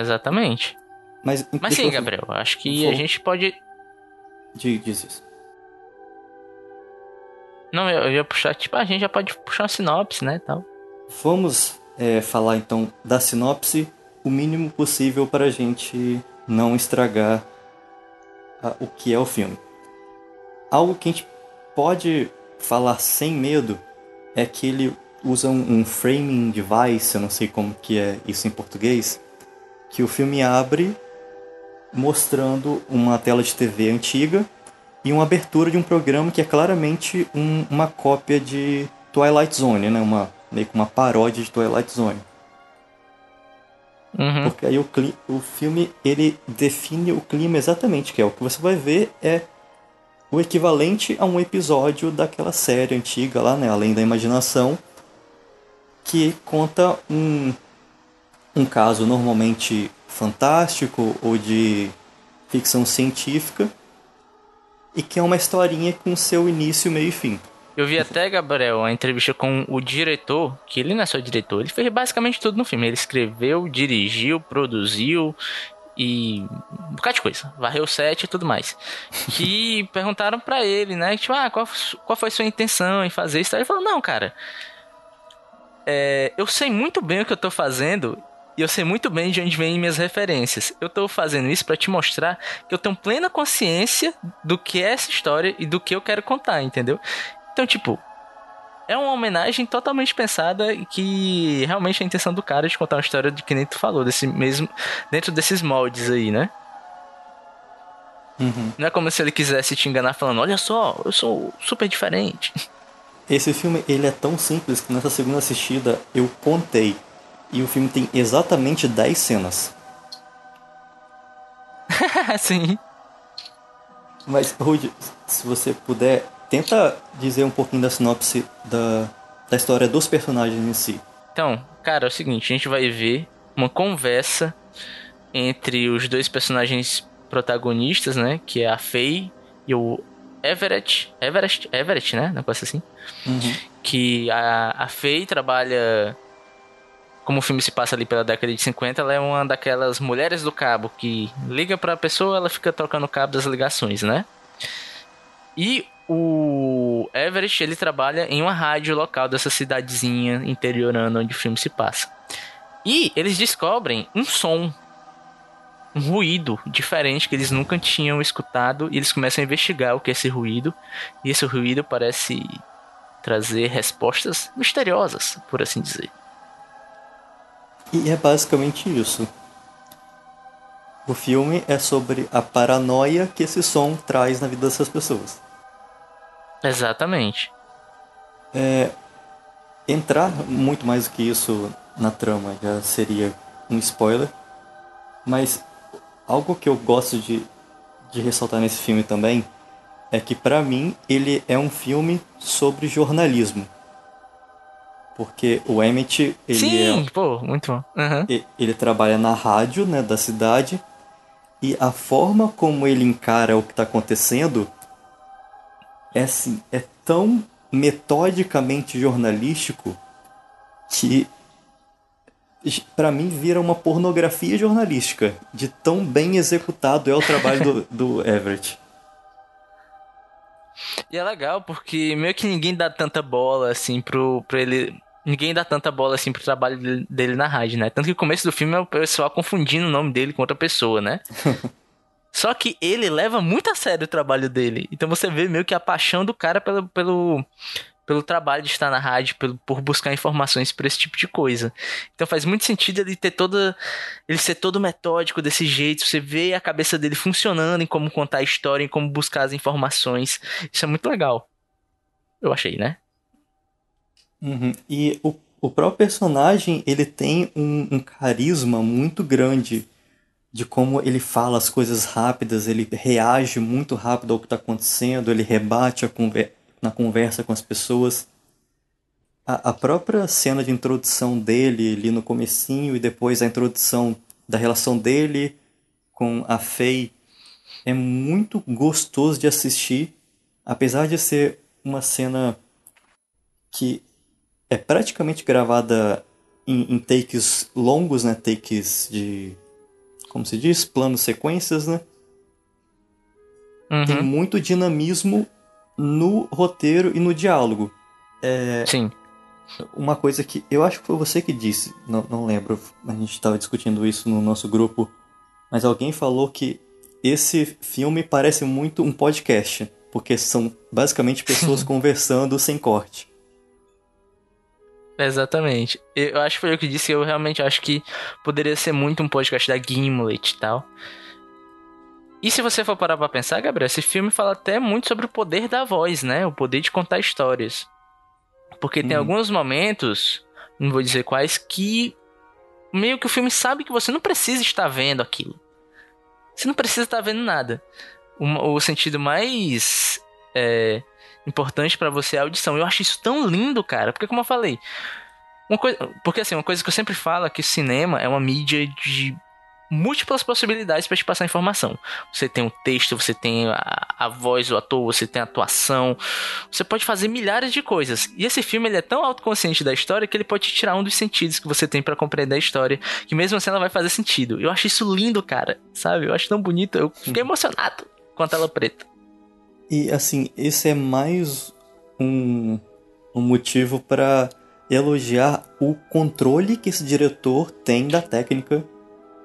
Exatamente. 0.00 0.76
Mas, 1.24 1.48
Mas 1.60 1.74
sim, 1.74 1.86
eu... 1.86 1.90
Gabriel, 1.90 2.24
acho 2.28 2.58
que 2.58 2.84
Vou... 2.84 2.92
a 2.92 2.94
gente 2.94 3.20
pode. 3.20 3.54
Diz 4.54 5.04
isso. 5.04 5.26
Não, 7.72 7.90
eu 7.90 8.10
ia 8.10 8.24
puxar, 8.24 8.54
tipo, 8.54 8.76
a 8.76 8.84
gente 8.84 9.00
já 9.00 9.08
pode 9.08 9.36
puxar 9.38 9.64
uma 9.64 9.68
sinopse, 9.68 10.24
né, 10.24 10.38
tal. 10.38 10.64
Vamos 11.22 11.80
é, 11.98 12.20
falar 12.20 12.56
então 12.56 12.92
da 13.04 13.20
sinopse 13.20 13.88
o 14.24 14.30
mínimo 14.30 14.70
possível 14.70 15.26
para 15.26 15.44
a 15.44 15.50
gente 15.50 16.20
não 16.46 16.74
estragar 16.74 17.44
a, 18.62 18.74
o 18.80 18.86
que 18.86 19.12
é 19.12 19.18
o 19.18 19.26
filme. 19.26 19.58
Algo 20.70 20.94
que 20.94 21.08
a 21.08 21.12
gente 21.12 21.28
pode 21.74 22.30
falar 22.58 22.98
sem 22.98 23.32
medo 23.32 23.78
é 24.34 24.46
que 24.46 24.66
ele 24.66 24.96
usa 25.24 25.48
um, 25.48 25.80
um 25.80 25.84
framing 25.84 26.50
device, 26.50 27.14
eu 27.14 27.20
não 27.20 27.30
sei 27.30 27.48
como 27.48 27.74
que 27.74 27.98
é 27.98 28.18
isso 28.26 28.46
em 28.46 28.50
português, 28.50 29.20
que 29.90 30.02
o 30.02 30.08
filme 30.08 30.42
abre 30.42 30.96
mostrando 31.92 32.82
uma 32.88 33.18
tela 33.18 33.42
de 33.42 33.54
TV 33.54 33.90
antiga 33.90 34.44
e 35.04 35.12
uma 35.12 35.22
abertura 35.22 35.70
de 35.70 35.76
um 35.76 35.82
programa 35.82 36.30
que 36.30 36.40
é 36.40 36.44
claramente 36.44 37.26
um, 37.34 37.64
uma 37.70 37.86
cópia 37.86 38.40
de 38.40 38.88
Twilight 39.12 39.54
Zone, 39.54 39.88
né? 39.88 40.00
Uma, 40.00 40.30
meio 40.50 40.66
que 40.66 40.74
uma 40.74 40.86
paródia 40.86 41.42
de 41.42 41.50
Twilight 41.50 41.90
Zone. 41.92 42.18
Uhum. 44.18 44.44
Porque 44.44 44.66
aí 44.66 44.78
o, 44.78 44.88
o 45.28 45.40
filme 45.40 45.92
ele 46.04 46.38
define 46.48 47.12
o 47.12 47.20
clima 47.20 47.58
exatamente, 47.58 48.12
que 48.12 48.20
é 48.20 48.24
o 48.24 48.30
que 48.30 48.42
você 48.42 48.60
vai 48.60 48.74
ver 48.74 49.10
é 49.22 49.42
o 50.30 50.40
equivalente 50.40 51.16
a 51.18 51.24
um 51.24 51.38
episódio 51.38 52.10
daquela 52.10 52.52
série 52.52 52.94
antiga 52.94 53.40
lá, 53.40 53.56
né? 53.56 53.70
Além 53.70 53.94
da 53.94 54.02
imaginação, 54.02 54.76
que 56.04 56.34
conta 56.44 56.98
um 57.10 57.52
um 58.56 58.64
caso 58.64 59.06
normalmente 59.06 59.90
fantástico 60.08 61.14
ou 61.22 61.36
de 61.36 61.90
ficção 62.48 62.86
científica 62.86 63.68
e 64.94 65.02
que 65.02 65.18
é 65.18 65.22
uma 65.22 65.36
historinha 65.36 65.92
com 65.92 66.16
seu 66.16 66.48
início, 66.48 66.90
meio 66.90 67.08
e 67.08 67.12
fim. 67.12 67.38
Eu 67.76 67.86
vi 67.86 67.98
até, 67.98 68.30
Gabriel, 68.30 68.82
a 68.82 68.90
entrevista 68.90 69.34
com 69.34 69.66
o 69.68 69.78
diretor, 69.82 70.56
que 70.66 70.80
ele 70.80 70.94
não 70.94 71.02
é 71.02 71.06
só 71.06 71.18
diretor, 71.18 71.60
ele 71.60 71.68
fez 71.68 71.86
basicamente 71.92 72.40
tudo 72.40 72.56
no 72.56 72.64
filme. 72.64 72.86
Ele 72.86 72.94
escreveu, 72.94 73.68
dirigiu, 73.68 74.40
produziu 74.40 75.36
e 75.94 76.40
um 76.90 76.94
bocado 76.94 77.16
de 77.16 77.22
coisa. 77.22 77.52
Varreu 77.58 77.84
o 77.84 77.86
set 77.86 78.22
e 78.22 78.26
tudo 78.26 78.46
mais. 78.46 78.74
Que 79.32 79.86
perguntaram 79.92 80.40
para 80.40 80.64
ele, 80.64 80.96
né? 80.96 81.18
Tipo, 81.18 81.34
ah, 81.34 81.50
qual, 81.50 81.68
qual 82.06 82.16
foi 82.16 82.28
a 82.28 82.32
sua 82.32 82.46
intenção 82.46 83.04
em 83.04 83.10
fazer 83.10 83.40
isso? 83.40 83.54
Ele 83.54 83.66
falou, 83.66 83.82
não, 83.82 84.00
cara. 84.00 84.32
É, 85.84 86.32
eu 86.38 86.46
sei 86.46 86.70
muito 86.70 87.02
bem 87.02 87.20
o 87.20 87.26
que 87.26 87.32
eu 87.32 87.36
tô 87.36 87.50
fazendo 87.50 88.20
e 88.56 88.62
eu 88.62 88.68
sei 88.68 88.84
muito 88.84 89.10
bem 89.10 89.30
de 89.30 89.40
onde 89.40 89.56
vêm 89.56 89.78
minhas 89.78 89.98
referências. 89.98 90.72
Eu 90.80 90.88
tô 90.88 91.06
fazendo 91.06 91.48
isso 91.48 91.64
para 91.64 91.76
te 91.76 91.90
mostrar 91.90 92.38
que 92.68 92.74
eu 92.74 92.78
tenho 92.78 92.96
plena 92.96 93.28
consciência 93.28 94.14
do 94.42 94.56
que 94.56 94.82
é 94.82 94.92
essa 94.92 95.10
história 95.10 95.54
e 95.58 95.66
do 95.66 95.78
que 95.78 95.94
eu 95.94 96.00
quero 96.00 96.22
contar, 96.22 96.62
entendeu? 96.62 96.98
Então, 97.52 97.66
tipo, 97.66 97.98
é 98.88 98.96
uma 98.96 99.12
homenagem 99.12 99.66
totalmente 99.66 100.14
pensada 100.14 100.72
e 100.72 100.86
que 100.86 101.64
realmente 101.66 102.02
é 102.02 102.04
a 102.04 102.06
intenção 102.06 102.32
do 102.32 102.42
cara 102.42 102.68
de 102.68 102.78
contar 102.78 102.96
uma 102.96 103.00
história 103.00 103.30
de 103.30 103.42
que 103.42 103.54
nem 103.54 103.66
tu 103.66 103.78
falou, 103.78 104.04
desse 104.04 104.26
mesmo 104.26 104.68
dentro 105.10 105.30
desses 105.30 105.60
moldes 105.60 106.10
aí, 106.10 106.30
né? 106.30 106.48
Uhum. 108.38 108.72
Não 108.78 108.86
é 108.86 108.90
como 108.90 109.10
se 109.10 109.22
ele 109.22 109.32
quisesse 109.32 109.74
te 109.74 109.88
enganar 109.88 110.14
falando, 110.14 110.40
olha 110.40 110.56
só, 110.56 111.00
eu 111.04 111.12
sou 111.12 111.52
super 111.60 111.88
diferente. 111.88 112.52
Esse 113.28 113.52
filme, 113.52 113.84
ele 113.88 114.06
é 114.06 114.10
tão 114.10 114.38
simples 114.38 114.80
que 114.80 114.92
nessa 114.92 115.10
segunda 115.10 115.38
assistida 115.38 116.00
eu 116.14 116.30
contei 116.42 116.94
e 117.52 117.62
o 117.62 117.68
filme 117.68 117.88
tem 117.88 118.08
exatamente 118.12 118.88
10 118.88 119.16
cenas. 119.16 119.74
Sim. 122.38 122.78
Mas, 124.26 124.54
Rude, 124.58 124.92
se 125.26 125.46
você 125.46 125.72
puder, 125.72 126.24
tenta 126.50 126.96
dizer 127.14 127.44
um 127.44 127.50
pouquinho 127.50 127.82
da 127.82 127.90
sinopse 127.90 128.44
da, 128.64 129.08
da 129.48 129.56
história 129.56 129.86
dos 129.86 130.06
personagens 130.06 130.60
em 130.60 130.74
si. 130.74 131.00
Então, 131.32 131.62
cara, 131.82 132.06
é 132.06 132.08
o 132.08 132.10
seguinte, 132.10 132.52
a 132.52 132.56
gente 132.56 132.68
vai 132.68 132.88
ver 132.90 133.28
uma 133.54 133.68
conversa 133.68 134.54
entre 135.32 135.88
os 135.88 136.08
dois 136.08 136.28
personagens 136.28 137.06
protagonistas, 137.28 138.16
né? 138.16 138.40
Que 138.46 138.62
é 138.62 138.68
a 138.68 138.78
Faye 138.78 139.30
e 139.66 139.74
o 139.74 140.02
Everett. 140.42 141.12
Everett, 141.20 141.68
Everett, 141.72 142.16
né? 142.16 142.32
Negócio 142.34 142.64
assim. 142.64 142.82
Uhum. 143.26 143.54
Que 143.82 144.30
a, 144.30 144.84
a 144.84 144.88
Faye 144.88 145.26
trabalha. 145.26 146.16
Como 147.26 147.40
o 147.40 147.42
filme 147.42 147.60
se 147.60 147.72
passa 147.72 147.96
ali 147.96 148.06
pela 148.06 148.22
década 148.22 148.54
de 148.54 148.62
50, 148.62 149.02
ela 149.02 149.12
é 149.12 149.18
uma 149.18 149.44
daquelas 149.44 149.98
mulheres 149.98 150.44
do 150.44 150.52
cabo 150.52 150.88
que 150.96 151.28
liga 151.48 151.76
pra 151.76 151.96
pessoa, 151.96 152.36
ela 152.36 152.48
fica 152.48 152.72
trocando 152.72 153.04
o 153.04 153.08
cabo 153.08 153.32
das 153.32 153.44
ligações, 153.44 154.00
né? 154.02 154.24
E 155.56 155.84
o 156.08 157.10
Everett, 157.12 157.64
ele 157.64 157.74
trabalha 157.74 158.28
em 158.32 158.40
uma 158.40 158.52
rádio 158.52 158.94
local 158.94 159.28
dessa 159.28 159.50
cidadezinha 159.50 160.36
interiorana 160.44 161.18
onde 161.18 161.34
o 161.34 161.36
filme 161.36 161.58
se 161.58 161.68
passa. 161.68 162.08
E 162.84 163.10
eles 163.16 163.36
descobrem 163.36 164.06
um 164.14 164.24
som, 164.24 164.72
um 165.96 166.00
ruído 166.00 166.60
diferente 166.64 167.28
que 167.28 167.34
eles 167.34 167.50
nunca 167.50 167.76
tinham 167.76 168.22
escutado 168.22 168.88
e 168.92 168.98
eles 168.98 169.12
começam 169.12 169.42
a 169.42 169.44
investigar 169.44 169.96
o 169.96 170.00
que 170.00 170.12
é 170.12 170.12
esse 170.12 170.28
ruído. 170.28 170.72
E 171.24 171.30
esse 171.30 171.44
ruído 171.44 171.82
parece 171.82 172.40
trazer 173.20 173.66
respostas 173.66 174.48
misteriosas, 174.56 175.40
por 175.50 175.60
assim 175.60 175.80
dizer. 175.80 176.08
E 177.92 178.10
é 178.10 178.16
basicamente 178.16 178.88
isso. 178.88 179.26
O 181.06 181.14
filme 181.14 181.62
é 181.68 181.78
sobre 181.78 182.28
a 182.32 182.42
paranoia 182.42 183.28
que 183.32 183.44
esse 183.44 183.62
som 183.62 183.94
traz 183.94 184.40
na 184.40 184.48
vida 184.48 184.66
dessas 184.66 184.88
pessoas. 184.88 185.40
Exatamente. 186.62 187.52
É, 188.52 188.90
entrar 189.86 190.30
muito 190.48 190.84
mais 190.84 191.04
do 191.04 191.10
que 191.10 191.22
isso 191.22 191.72
na 191.96 192.10
trama 192.10 192.56
já 192.60 192.80
seria 192.82 193.32
um 193.70 193.78
spoiler, 193.78 194.28
mas 195.24 195.64
algo 196.26 196.54
que 196.54 196.68
eu 196.68 196.76
gosto 196.76 197.18
de, 197.18 197.44
de 198.10 198.20
ressaltar 198.20 198.60
nesse 198.60 198.78
filme 198.78 199.02
também 199.02 199.44
é 200.10 200.20
que 200.20 200.34
para 200.34 200.62
mim 200.62 200.96
ele 201.08 201.42
é 201.46 201.58
um 201.58 201.70
filme 201.70 202.20
sobre 202.38 202.88
jornalismo. 202.88 203.66
Porque 205.16 205.62
o 205.66 205.82
Emmett, 205.82 206.36
ele 206.46 206.58
Sim, 206.58 207.06
é, 207.06 207.10
pô, 207.10 207.38
muito 207.40 207.72
bom. 207.72 207.82
Uhum. 207.96 208.26
e- 208.28 208.44
ele 208.58 208.74
trabalha 208.74 209.16
na 209.16 209.32
rádio, 209.32 209.86
né, 209.86 210.02
da 210.02 210.16
cidade, 210.16 210.78
e 211.62 211.76
a 211.80 211.90
forma 211.90 212.48
como 212.48 212.86
ele 212.86 213.02
encara 213.02 213.56
o 213.56 213.62
que 213.62 213.72
está 213.72 213.84
acontecendo 213.84 214.70
é 216.14 216.22
assim, 216.22 216.62
é 216.70 216.82
tão 217.04 217.42
metodicamente 217.72 219.00
jornalístico 219.00 219.96
que 220.90 221.26
para 222.96 223.12
mim 223.12 223.28
vira 223.28 223.60
uma 223.60 223.74
pornografia 223.74 224.58
jornalística 224.58 225.34
de 225.52 225.68
tão 225.68 226.04
bem 226.04 226.36
executado 226.36 227.10
é 227.10 227.14
o 227.14 227.20
trabalho 227.20 227.62
do, 227.62 227.86
do 227.90 228.28
Everett. 228.28 228.78
E 231.10 231.16
é 231.16 231.24
legal 231.24 231.62
porque 231.62 232.14
meio 232.16 232.34
que 232.34 232.46
ninguém 232.46 232.74
dá 232.74 232.90
tanta 232.90 233.22
bola 233.22 233.70
assim 233.70 234.00
pro, 234.00 234.44
pro 234.46 234.58
ele. 234.58 235.00
Ninguém 235.26 235.52
dá 235.52 235.64
tanta 235.64 235.90
bola 235.90 236.14
assim 236.14 236.30
pro 236.30 236.40
trabalho 236.40 236.78
dele, 236.78 237.06
dele 237.10 237.34
na 237.34 237.48
rádio, 237.48 237.80
né? 237.80 237.90
Tanto 237.90 238.06
que 238.06 238.12
o 238.12 238.16
começo 238.16 238.46
do 238.46 238.52
filme 238.52 238.74
é 238.74 238.78
o 238.78 238.86
pessoal 238.86 239.28
confundindo 239.28 239.88
o 239.88 239.90
nome 239.90 240.12
dele 240.12 240.32
com 240.32 240.40
outra 240.40 240.56
pessoa, 240.56 241.00
né? 241.00 241.18
Só 242.30 242.54
que 242.54 242.76
ele 242.80 243.10
leva 243.10 243.40
muito 243.40 243.68
a 243.68 243.74
sério 243.74 244.04
o 244.04 244.08
trabalho 244.08 244.48
dele. 244.48 244.86
Então 244.92 245.08
você 245.08 245.28
vê 245.28 245.48
meio 245.48 245.64
que 245.64 245.74
a 245.74 245.80
paixão 245.80 246.24
do 246.24 246.32
cara 246.32 246.60
pelo, 246.60 246.86
pelo, 246.86 247.44
pelo 248.06 248.22
trabalho 248.22 248.62
de 248.62 248.68
estar 248.68 248.88
na 248.88 249.00
rádio, 249.00 249.34
pelo, 249.34 249.56
por 249.66 249.80
buscar 249.80 250.12
informações 250.12 250.70
por 250.70 250.86
esse 250.86 250.98
tipo 250.98 251.16
de 251.16 251.26
coisa. 251.26 251.72
Então 252.14 252.24
faz 252.24 252.44
muito 252.44 252.64
sentido 252.64 253.00
ele 253.00 253.16
ter 253.16 253.32
toda. 253.32 253.76
ele 254.28 254.38
ser 254.38 254.54
todo 254.54 254.78
metódico 254.78 255.42
desse 255.42 255.66
jeito. 255.66 256.04
Você 256.04 256.20
vê 256.20 256.54
a 256.54 256.60
cabeça 256.60 256.96
dele 256.96 257.16
funcionando 257.16 257.82
em 257.82 257.86
como 257.86 258.10
contar 258.12 258.38
a 258.38 258.42
história, 258.42 258.84
em 258.84 258.88
como 258.88 259.10
buscar 259.10 259.42
as 259.42 259.52
informações. 259.52 260.40
Isso 260.72 260.84
é 260.84 260.88
muito 260.88 261.08
legal. 261.08 261.50
Eu 262.40 262.52
achei, 262.52 262.76
né? 262.76 262.98
Uhum. 264.40 264.72
E 264.88 265.18
o, 265.22 265.34
o 265.60 265.70
próprio 265.70 265.98
personagem, 265.98 266.82
ele 266.86 267.04
tem 267.04 267.50
um, 267.56 267.88
um 267.90 267.98
carisma 267.98 268.82
muito 268.82 269.24
grande 269.24 269.88
de 270.52 270.64
como 270.64 271.00
ele 271.02 271.20
fala 271.20 271.58
as 271.58 271.68
coisas 271.68 272.04
rápidas, 272.06 272.66
ele 272.66 272.88
reage 272.90 273.60
muito 273.60 273.94
rápido 273.94 274.32
ao 274.32 274.38
que 274.38 274.46
está 274.46 274.56
acontecendo, 274.56 275.30
ele 275.30 275.42
rebate 275.42 276.08
conver 276.08 276.54
na 276.80 276.90
conversa 276.90 277.42
com 277.42 277.52
as 277.52 277.60
pessoas. 277.60 278.26
A, 279.46 279.70
a 279.70 279.72
própria 279.72 280.26
cena 280.26 280.64
de 280.64 280.70
introdução 280.70 281.38
dele 281.38 281.94
ali 281.94 282.10
no 282.10 282.22
comecinho 282.22 282.96
e 282.96 283.00
depois 283.00 283.42
a 283.42 283.46
introdução 283.46 284.16
da 284.48 284.56
relação 284.56 284.96
dele 284.96 285.56
com 286.12 286.44
a 286.48 286.58
Faye 286.58 287.12
é 287.84 287.92
muito 287.92 288.62
gostoso 288.66 289.38
de 289.38 289.46
assistir, 289.46 290.14
apesar 290.64 291.06
de 291.06 291.18
ser 291.18 291.58
uma 291.84 292.00
cena 292.00 292.58
que 293.70 294.02
é 294.68 294.76
praticamente 294.76 295.44
gravada 295.44 296.24
em, 296.66 296.94
em 296.94 296.98
takes 296.98 297.70
longos, 297.74 298.24
né? 298.24 298.34
Takes 298.34 299.08
de. 299.10 299.52
Como 300.28 300.44
se 300.44 300.56
diz? 300.58 300.84
Planos 300.84 301.20
sequências, 301.20 301.86
né? 301.86 302.00
Tem 304.06 304.18
Uhum. 304.18 304.22
muito 304.24 304.60
dinamismo 304.60 305.46
no 305.96 306.48
roteiro 306.52 307.12
e 307.16 307.20
no 307.20 307.32
diálogo. 307.32 307.90
Sim. 308.86 309.10
Uma 309.96 310.14
coisa 310.16 310.42
que 310.44 310.64
eu 310.70 310.82
acho 310.84 311.00
que 311.00 311.06
foi 311.06 311.16
você 311.16 311.40
que 311.40 311.52
disse, 311.52 311.94
não, 312.08 312.24
não 312.28 312.46
lembro, 312.46 312.78
a 313.06 313.12
gente 313.12 313.32
estava 313.32 313.56
discutindo 313.58 314.06
isso 314.06 314.28
no 314.28 314.40
nosso 314.42 314.68
grupo, 314.68 315.10
mas 315.70 315.84
alguém 315.84 316.12
falou 316.12 316.48
que 316.50 316.80
esse 317.22 317.76
filme 317.80 318.22
parece 318.22 318.64
muito 318.64 319.02
um 319.02 319.10
podcast, 319.12 319.90
porque 320.12 320.36
são 320.36 320.72
basicamente 320.92 321.42
pessoas 321.44 321.82
conversando 321.84 322.58
sem 322.58 322.76
corte. 322.78 323.28
Exatamente. 325.18 326.00
Eu 326.14 326.40
acho 326.40 326.56
que 326.56 326.60
foi 326.60 326.72
eu 326.72 326.78
que 326.78 326.86
disse, 326.88 327.12
eu 327.12 327.22
realmente 327.24 327.62
acho 327.62 327.80
que 327.80 328.02
poderia 328.44 328.76
ser 328.76 328.92
muito 328.92 329.22
um 329.22 329.28
podcast 329.28 329.66
da 329.68 329.76
Gimlet 329.78 330.54
e 330.54 330.58
tal. 330.58 330.86
E 332.42 332.50
se 332.50 332.60
você 332.60 332.84
for 332.84 332.96
parar 332.96 333.16
pra 333.16 333.28
pensar, 333.28 333.60
Gabriel, 333.60 333.86
esse 333.86 334.02
filme 334.02 334.30
fala 334.30 334.52
até 334.52 334.78
muito 334.78 335.08
sobre 335.08 335.24
o 335.24 335.28
poder 335.28 335.68
da 335.68 335.84
voz, 335.84 336.22
né? 336.22 336.46
O 336.46 336.52
poder 336.52 336.80
de 336.80 336.90
contar 336.90 337.18
histórias. 337.18 337.88
Porque 338.80 339.02
tem 339.02 339.12
Uhum. 339.12 339.18
alguns 339.22 339.48
momentos, 339.48 340.44
não 340.78 340.90
vou 340.90 341.02
dizer 341.02 341.24
quais, 341.24 341.56
que 341.56 342.14
meio 342.92 343.18
que 343.18 343.26
o 343.26 343.30
filme 343.30 343.50
sabe 343.50 343.84
que 343.84 343.92
você 343.92 344.12
não 344.12 344.20
precisa 344.20 344.60
estar 344.62 344.86
vendo 344.86 345.22
aquilo. 345.22 345.58
Você 346.54 346.68
não 346.68 346.74
precisa 346.74 347.04
estar 347.04 347.20
vendo 347.22 347.40
nada. 347.40 347.82
O, 348.38 348.74
o 348.74 348.80
sentido 348.80 349.18
mais 349.18 350.20
é, 350.54 351.02
importante 351.46 351.96
pra 351.96 352.10
você 352.10 352.36
é 352.36 352.40
a 352.40 352.42
audição. 352.42 352.76
Eu 352.76 352.84
acho 352.84 353.02
isso 353.02 353.20
tão 353.22 353.46
lindo, 353.46 353.82
cara. 353.84 354.12
Porque, 354.12 354.26
como 354.26 354.40
eu 354.40 354.44
falei, 354.44 354.78
uma 355.68 355.78
coisa, 355.78 355.98
porque 356.24 356.40
assim, 356.40 356.54
uma 356.54 356.62
coisa 356.62 356.82
que 356.82 356.88
eu 356.88 356.92
sempre 356.92 357.14
falo 357.14 357.46
é 357.46 357.50
que 357.50 357.60
o 357.60 357.64
cinema 357.64 358.20
é 358.20 358.28
uma 358.28 358.40
mídia 358.40 358.86
de 358.86 359.36
múltiplas 359.90 360.42
possibilidades 360.42 361.06
para 361.06 361.16
te 361.16 361.24
passar 361.24 361.44
informação. 361.44 361.98
Você 362.32 362.48
tem 362.48 362.66
o 362.66 362.72
texto, 362.84 363.16
você 363.16 363.32
tem 363.32 363.68
a, 363.68 364.06
a 364.18 364.28
voz 364.28 364.68
do 364.68 364.76
ator, 364.76 365.04
você 365.04 365.26
tem 365.26 365.40
a 365.40 365.44
atuação, 365.44 366.16
você 366.70 366.82
pode 366.82 367.04
fazer 367.04 367.28
milhares 367.28 367.72
de 367.72 367.82
coisas. 367.82 368.28
E 368.36 368.44
esse 368.44 368.62
filme 368.62 368.88
ele 368.88 368.96
é 368.96 369.02
tão 369.02 369.24
autoconsciente 369.24 369.84
da 369.84 369.92
história 369.92 370.26
que 370.26 370.36
ele 370.36 370.44
pode 370.44 370.68
te 370.68 370.74
tirar 370.74 370.96
um 370.96 371.04
dos 371.04 371.14
sentidos 371.14 371.58
que 371.58 371.68
você 371.68 371.86
tem 371.86 372.02
para 372.02 372.16
compreender 372.16 372.56
a 372.56 372.58
história, 372.58 372.98
que 373.26 373.34
mesmo 373.34 373.56
assim 373.56 373.70
ela 373.70 373.78
vai 373.78 373.88
fazer 373.88 374.08
sentido. 374.08 374.60
Eu 374.60 374.70
acho 374.70 374.86
isso 374.86 375.14
lindo, 375.14 375.42
cara, 375.42 375.78
sabe? 375.92 376.26
Eu 376.26 376.34
acho 376.34 376.48
tão 376.48 376.60
bonito, 376.60 376.98
eu 376.98 377.10
fiquei 377.10 377.42
emocionado 377.42 378.06
com 378.34 378.42
a 378.42 378.48
tela 378.48 378.68
preta. 378.68 379.15
E 379.90 380.10
assim, 380.10 380.48
esse 380.56 380.88
é 380.88 380.94
mais 380.94 381.72
um, 382.18 382.78
um 383.34 383.40
motivo 383.40 384.00
para 384.00 384.48
elogiar 384.90 385.64
o 385.80 385.94
controle 386.10 386.76
que 386.76 386.88
esse 386.88 387.04
diretor 387.04 387.70
tem 387.70 388.08
da 388.08 388.22
técnica 388.22 388.84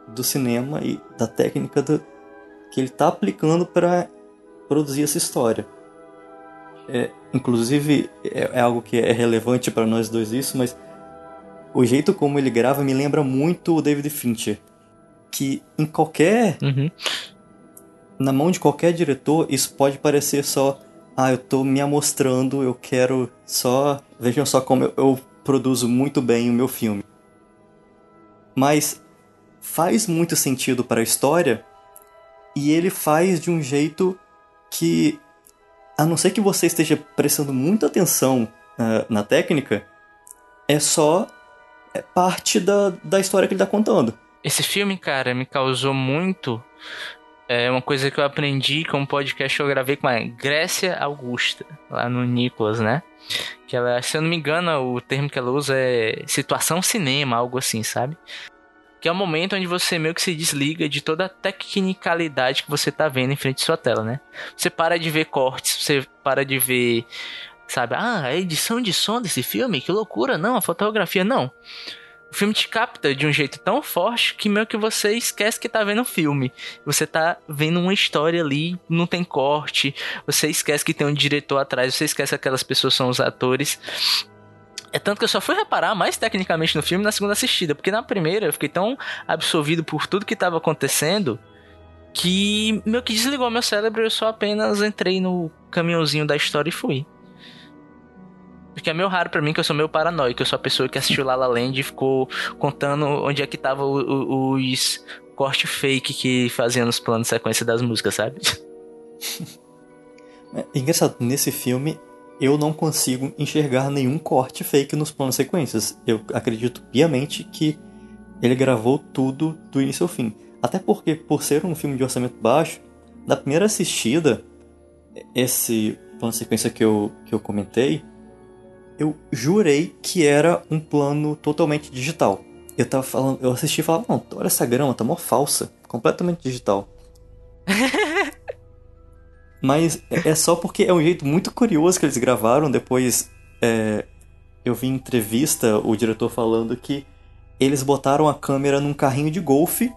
do 0.07 0.23
cinema 0.23 0.81
e 0.81 0.99
da 1.17 1.27
técnica 1.27 1.81
do, 1.81 1.99
que 2.71 2.79
ele 2.79 2.87
está 2.87 3.07
aplicando 3.07 3.65
para 3.65 4.07
produzir 4.67 5.03
essa 5.03 5.17
história. 5.17 5.65
É, 6.87 7.11
inclusive, 7.33 8.09
é, 8.23 8.49
é 8.53 8.61
algo 8.61 8.81
que 8.81 8.97
é 8.97 9.11
relevante 9.11 9.69
para 9.69 9.85
nós 9.85 10.09
dois 10.09 10.31
isso, 10.31 10.57
mas 10.57 10.75
o 11.73 11.85
jeito 11.85 12.13
como 12.13 12.39
ele 12.39 12.49
grava 12.49 12.83
me 12.83 12.93
lembra 12.93 13.23
muito 13.23 13.75
o 13.75 13.81
David 13.81 14.09
Fincher. 14.09 14.59
Que 15.29 15.63
em 15.77 15.85
qualquer 15.85 16.57
Uhum. 16.61 16.91
Na 18.21 18.31
mão 18.31 18.51
de 18.51 18.59
qualquer 18.59 18.93
diretor, 18.93 19.47
isso 19.49 19.73
pode 19.73 19.97
parecer 19.97 20.43
só, 20.43 20.79
ah, 21.17 21.31
eu 21.31 21.37
tô 21.37 21.63
me 21.63 21.81
amostrando, 21.81 22.63
eu 22.63 22.73
quero 22.73 23.31
só. 23.45 23.99
Vejam 24.19 24.45
só 24.45 24.61
como 24.61 24.85
eu, 24.85 24.93
eu 24.95 25.19
produzo 25.43 25.89
muito 25.89 26.21
bem 26.21 26.49
o 26.49 26.53
meu 26.53 26.67
filme. 26.67 27.03
Mas 28.55 29.01
faz 29.59 30.07
muito 30.07 30.35
sentido 30.35 30.83
para 30.83 30.99
a 30.99 31.03
história 31.03 31.65
e 32.55 32.71
ele 32.71 32.89
faz 32.89 33.39
de 33.39 33.49
um 33.49 33.61
jeito 33.61 34.17
que, 34.69 35.19
a 35.97 36.05
não 36.05 36.17
ser 36.17 36.31
que 36.31 36.41
você 36.41 36.67
esteja 36.67 36.97
prestando 37.15 37.53
muita 37.53 37.87
atenção 37.87 38.47
uh, 38.77 39.05
na 39.09 39.23
técnica, 39.23 39.85
é 40.67 40.79
só 40.79 41.27
é 41.93 42.01
parte 42.01 42.59
da, 42.59 42.93
da 43.03 43.19
história 43.19 43.47
que 43.47 43.53
ele 43.53 43.61
está 43.61 43.69
contando. 43.69 44.17
Esse 44.43 44.63
filme, 44.63 44.97
cara, 44.97 45.35
me 45.35 45.45
causou 45.45 45.93
muito. 45.93 46.63
É 47.53 47.69
uma 47.69 47.81
coisa 47.81 48.09
que 48.09 48.17
eu 48.17 48.23
aprendi 48.23 48.85
com 48.85 48.99
um 48.99 49.05
podcast 49.05 49.57
que 49.57 49.61
eu 49.61 49.67
gravei 49.67 49.97
com 49.97 50.07
a 50.07 50.17
Grécia 50.19 50.95
Augusta, 50.95 51.65
lá 51.89 52.07
no 52.07 52.23
Nicolas, 52.23 52.79
né? 52.79 53.03
Que 53.67 53.75
ela, 53.75 54.01
se 54.01 54.15
eu 54.15 54.21
não 54.21 54.29
me 54.29 54.37
engano, 54.37 54.95
o 54.95 55.01
termo 55.01 55.29
que 55.29 55.37
ela 55.37 55.51
usa 55.51 55.75
é 55.75 56.23
situação 56.27 56.81
cinema, 56.81 57.35
algo 57.35 57.57
assim, 57.57 57.83
sabe? 57.83 58.17
Que 59.01 59.09
é 59.09 59.11
o 59.11 59.15
momento 59.15 59.57
onde 59.57 59.67
você 59.67 59.99
meio 59.99 60.15
que 60.15 60.21
se 60.21 60.33
desliga 60.33 60.87
de 60.87 61.01
toda 61.01 61.25
a 61.25 61.29
tecnicalidade 61.29 62.63
que 62.63 62.69
você 62.69 62.89
tá 62.89 63.09
vendo 63.09 63.33
em 63.33 63.35
frente 63.35 63.63
à 63.63 63.65
sua 63.65 63.75
tela, 63.75 64.01
né? 64.01 64.21
Você 64.55 64.69
para 64.69 64.97
de 64.97 65.09
ver 65.09 65.25
cortes, 65.25 65.83
você 65.83 66.07
para 66.23 66.45
de 66.45 66.57
ver, 66.57 67.05
sabe? 67.67 67.95
Ah, 67.97 68.27
a 68.27 68.33
edição 68.33 68.79
de 68.79 68.93
som 68.93 69.21
desse 69.21 69.43
filme, 69.43 69.81
que 69.81 69.91
loucura, 69.91 70.37
não, 70.37 70.55
a 70.55 70.61
fotografia, 70.61 71.25
não. 71.25 71.51
O 72.31 72.35
filme 72.35 72.53
te 72.53 72.69
capta 72.69 73.13
de 73.13 73.27
um 73.27 73.33
jeito 73.33 73.59
tão 73.59 73.81
forte 73.81 74.35
que 74.35 74.47
meio 74.47 74.65
que 74.65 74.77
você 74.77 75.13
esquece 75.15 75.59
que 75.59 75.67
tá 75.67 75.83
vendo 75.83 76.01
um 76.01 76.05
filme. 76.05 76.51
Você 76.85 77.05
tá 77.05 77.37
vendo 77.47 77.79
uma 77.79 77.93
história 77.93 78.41
ali, 78.41 78.79
não 78.87 79.05
tem 79.05 79.21
corte, 79.21 79.93
você 80.25 80.47
esquece 80.47 80.85
que 80.85 80.93
tem 80.93 81.05
um 81.05 81.13
diretor 81.13 81.57
atrás, 81.57 81.93
você 81.93 82.05
esquece 82.05 82.29
que 82.29 82.35
aquelas 82.35 82.63
pessoas 82.63 82.93
são 82.93 83.09
os 83.09 83.19
atores. 83.19 83.79
É 84.93 84.99
tanto 84.99 85.19
que 85.19 85.25
eu 85.25 85.29
só 85.29 85.41
fui 85.41 85.55
reparar 85.55 85.93
mais 85.93 86.15
tecnicamente 86.15 86.75
no 86.75 86.81
filme 86.81 87.03
na 87.03 87.11
segunda 87.11 87.33
assistida, 87.33 87.75
porque 87.75 87.91
na 87.91 88.01
primeira 88.01 88.45
eu 88.45 88.53
fiquei 88.53 88.69
tão 88.69 88.97
absorvido 89.27 89.83
por 89.83 90.07
tudo 90.07 90.25
que 90.25 90.33
estava 90.33 90.57
acontecendo 90.57 91.37
que 92.13 92.81
meio 92.85 93.03
que 93.03 93.13
desligou 93.13 93.49
meu 93.49 93.61
cérebro 93.61 94.01
e 94.01 94.05
eu 94.05 94.09
só 94.09 94.29
apenas 94.29 94.81
entrei 94.81 95.19
no 95.19 95.51
caminhãozinho 95.69 96.25
da 96.25 96.35
história 96.35 96.69
e 96.69 96.73
fui. 96.73 97.05
Porque 98.73 98.89
é 98.89 98.93
meio 98.93 99.09
raro 99.09 99.29
para 99.29 99.41
mim 99.41 99.53
que 99.53 99.59
eu 99.59 99.63
sou 99.63 99.75
meio 99.75 99.89
paranoico, 99.89 100.41
eu 100.41 100.45
sou 100.45 100.55
a 100.55 100.59
pessoa 100.59 100.87
que 100.87 100.97
assistiu 100.97 101.25
La 101.25 101.35
La 101.35 101.47
Land 101.47 101.79
e 101.79 101.83
ficou 101.83 102.29
contando 102.57 103.05
onde 103.05 103.41
é 103.41 103.47
que 103.47 103.57
tava 103.57 103.83
o, 103.83 104.53
o, 104.53 104.55
os 104.55 105.03
corte 105.35 105.67
fake 105.67 106.13
que 106.13 106.49
faziam 106.49 106.85
nos 106.85 106.99
planos 106.99 107.27
de 107.27 107.29
sequência 107.29 107.65
das 107.65 107.81
músicas, 107.81 108.15
sabe? 108.15 108.39
É 110.53 110.65
engraçado, 110.77 111.15
nesse 111.17 111.49
filme 111.49 111.97
eu 112.41 112.57
não 112.57 112.73
consigo 112.73 113.31
enxergar 113.37 113.89
nenhum 113.89 114.17
corte 114.17 114.63
fake 114.63 114.95
nos 114.95 115.11
planos 115.11 115.35
sequências. 115.35 115.97
Eu 116.07 116.19
acredito 116.33 116.81
piamente 116.91 117.43
que 117.43 117.79
ele 118.41 118.55
gravou 118.55 118.97
tudo 118.97 119.57
do 119.71 119.79
início 119.79 120.03
ao 120.03 120.07
fim. 120.07 120.35
Até 120.61 120.79
porque, 120.79 121.13
por 121.13 121.43
ser 121.43 121.63
um 121.63 121.75
filme 121.75 121.95
de 121.95 122.03
orçamento 122.03 122.35
baixo, 122.41 122.81
na 123.27 123.37
primeira 123.37 123.65
assistida, 123.65 124.43
esse 125.35 125.97
plano 126.19 126.33
sequência 126.33 126.71
que 126.71 126.83
eu, 126.83 127.11
que 127.27 127.33
eu 127.33 127.39
comentei, 127.39 128.03
eu 129.01 129.15
jurei 129.31 129.95
que 129.99 130.23
era 130.27 130.61
um 130.69 130.79
plano 130.79 131.35
totalmente 131.35 131.91
digital. 131.91 132.43
Eu 132.77 132.85
tava 132.85 133.01
falando, 133.01 133.39
eu 133.41 133.51
assisti 133.51 133.81
e 133.81 133.83
falava, 133.83 134.05
não, 134.07 134.23
olha 134.35 134.45
essa 134.45 134.63
grama, 134.63 134.93
tá 134.93 135.03
mó 135.03 135.15
falsa, 135.15 135.73
completamente 135.87 136.43
digital. 136.43 136.87
Mas 139.59 140.03
é 140.11 140.35
só 140.35 140.55
porque 140.55 140.83
é 140.83 140.93
um 140.93 141.01
jeito 141.01 141.25
muito 141.25 141.51
curioso 141.51 141.99
que 141.99 142.05
eles 142.05 142.17
gravaram. 142.17 142.69
Depois 142.69 143.31
é, 143.59 144.05
eu 144.63 144.75
vi 144.75 144.87
em 144.87 144.93
entrevista 144.93 145.79
o 145.79 145.95
diretor 145.95 146.29
falando 146.29 146.77
que 146.77 147.03
eles 147.59 147.81
botaram 147.81 148.29
a 148.29 148.35
câmera 148.35 148.79
num 148.79 148.93
carrinho 148.93 149.31
de 149.31 149.39
golfe 149.39 149.91